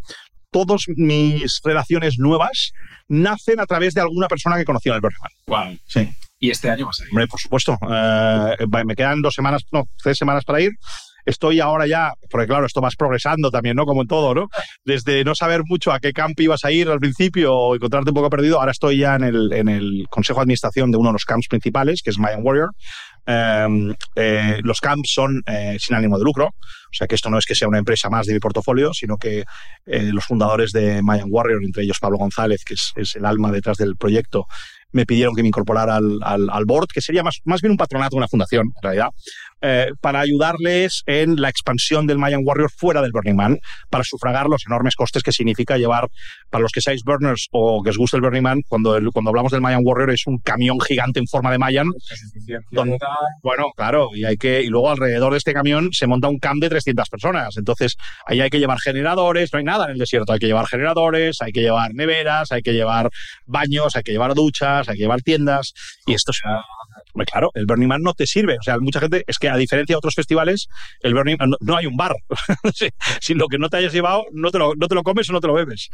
[0.57, 2.73] todas mis relaciones nuevas
[3.09, 5.79] nacen a través de alguna persona que conocí en el Burning Wow.
[5.87, 6.09] Sí.
[6.39, 7.11] Y este año vas a ir.
[7.11, 7.79] Hombre, por supuesto.
[7.83, 10.73] Eh, me quedan dos semanas, no, tres semanas para ir.
[11.27, 13.85] Estoy ahora ya, porque claro, esto vas progresando también, ¿no?
[13.85, 14.49] Como en todo, ¿no?
[14.85, 18.15] Desde no saber mucho a qué camp ibas a ir al principio o encontrarte un
[18.15, 21.15] poco perdido, ahora estoy ya en el, en el consejo de administración de uno de
[21.15, 22.71] los camps principales, que es Mayan Warrior.
[23.27, 27.39] Em, eh, los camps son eh, sin ánimo de lucro, o sea que esto no
[27.39, 29.45] es que sea una empresa más de mi portafolio, sino que
[29.85, 33.51] eh, los fundadores de Mayan Warrior, entre ellos Pablo González, que es, es, el alma
[33.51, 34.47] detrás del proyecto,
[34.93, 37.77] me pidieron que me incorporara al, al, al board, que sería más, más bien un
[37.77, 39.09] patronato, una fundación, en realidad,
[39.63, 43.59] eh, para ayudarles en la expansión del Mayan Warrior fuera del Burning Man,
[43.91, 46.09] para sufragar los enormes costes que significa llevar,
[46.51, 49.31] para los que seáis burners o que os guste el Burning Man, cuando, el, cuando
[49.31, 51.87] hablamos del Mayan Warrior es un camión gigante en forma de Mayan.
[52.71, 52.99] Donde,
[53.43, 56.61] bueno, claro, y, hay que, y luego alrededor de este camión se monta un camp
[56.61, 57.57] de 300 personas.
[57.57, 57.97] Entonces,
[58.27, 61.41] ahí hay que llevar generadores, no hay nada en el desierto, hay que llevar generadores,
[61.41, 63.11] hay que llevar neveras, hay que llevar
[63.47, 65.73] baños, hay que llevar duchas, hay que llevar tiendas,
[66.07, 66.43] y esto es
[67.25, 68.59] claro, el Burning Man no te sirve.
[68.59, 70.69] O sea, mucha gente, es que a diferencia de otros festivales,
[71.01, 72.15] el Burning Man no, hay un bar.
[73.21, 75.33] si lo que no te hayas llevado, no te, lo, no te lo comes o
[75.33, 75.89] no te lo bebes.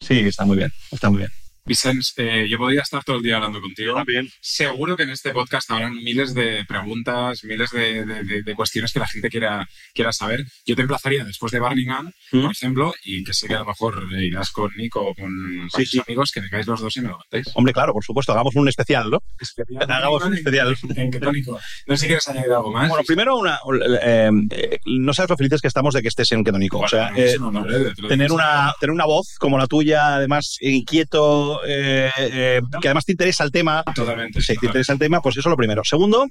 [0.00, 1.30] Sí, está muy bien, está muy bien.
[1.70, 3.94] Vicens, eh, yo podría estar todo el día hablando contigo.
[3.94, 4.28] También.
[4.40, 8.98] Seguro que en este podcast habrán miles de preguntas, miles de, de, de, cuestiones que
[8.98, 10.44] la gente quiera, quiera saber.
[10.66, 12.42] Yo te emplazaría después de Birmingham, ¿Mm?
[12.42, 15.86] por ejemplo, y que sé que a lo mejor irás con Nico o con sí,
[15.86, 16.00] sí.
[16.04, 17.46] amigos, que vengáis los dos y me lo contéis.
[17.54, 19.22] Hombre, claro, por supuesto, hagamos un especial, ¿no?
[19.38, 19.88] Especial.
[19.88, 20.76] Hagamos un especial.
[20.96, 21.60] En Ketónico.
[21.86, 22.88] No sé si quieres añadir algo más.
[22.88, 23.60] Bueno, primero, una,
[24.02, 24.28] eh,
[24.86, 26.78] no sabes lo felices que estamos de que estés en Ketónico.
[26.78, 27.64] Bueno, o sea, eh, no,
[28.08, 33.12] tener, una, tener una voz como la tuya, además, inquieto, eh, eh, que además te
[33.12, 33.82] interesa el tema.
[33.94, 34.40] Totalmente.
[34.40, 35.82] Sí, te interesa el tema, pues eso es lo primero.
[35.84, 36.26] Segundo,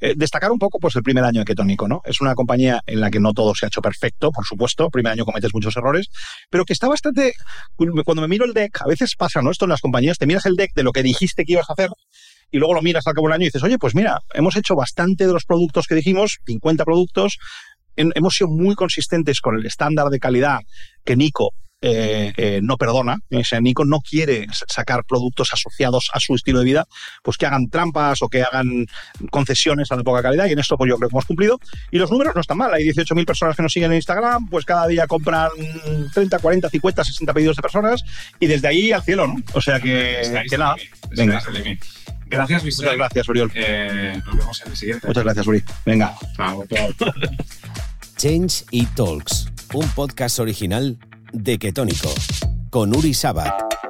[0.00, 2.02] eh, destacar un poco pues el primer año de Ketónico, ¿no?
[2.04, 4.88] Es una compañía en la que no todo se ha hecho perfecto, por supuesto.
[4.90, 6.08] Primer año cometes muchos errores,
[6.50, 7.34] pero que está bastante.
[7.76, 9.50] Cuando me miro el deck, a veces pasa, ¿no?
[9.50, 11.74] Esto en las compañías, te miras el deck de lo que dijiste que ibas a
[11.74, 11.90] hacer
[12.50, 14.76] y luego lo miras al cabo del año y dices, oye, pues mira, hemos hecho
[14.76, 17.38] bastante de los productos que dijimos, 50 productos,
[17.96, 20.60] en, hemos sido muy consistentes con el estándar de calidad
[21.04, 21.54] que Nico
[21.84, 23.18] eh, eh, no perdona.
[23.30, 26.86] O sea, Nico no quiere sacar productos asociados a su estilo de vida,
[27.22, 28.86] pues que hagan trampas o que hagan
[29.30, 30.46] concesiones a de poca calidad.
[30.46, 31.58] Y en esto, pues yo creo que hemos cumplido.
[31.90, 32.72] Y los números no están mal.
[32.72, 35.50] Hay 18.000 personas que nos siguen en Instagram, pues cada día compran
[36.14, 38.04] 30, 40, 50, 60 pedidos de personas.
[38.38, 39.42] Y desde ahí al cielo, ¿no?
[39.54, 40.76] O sea que, que nada.
[41.10, 41.42] Venga.
[42.26, 42.92] Gracias, Vicente.
[42.92, 43.52] Muchas gracias, Oriol.
[43.54, 45.06] Eh, nos vemos en el siguiente.
[45.06, 45.62] Muchas gracias, Uri.
[45.84, 46.14] Venga.
[46.36, 46.88] Chao, chao.
[48.16, 50.96] Change y Talks, un podcast original
[51.32, 52.14] de Ketónico,
[52.70, 53.81] con Uri Sabat.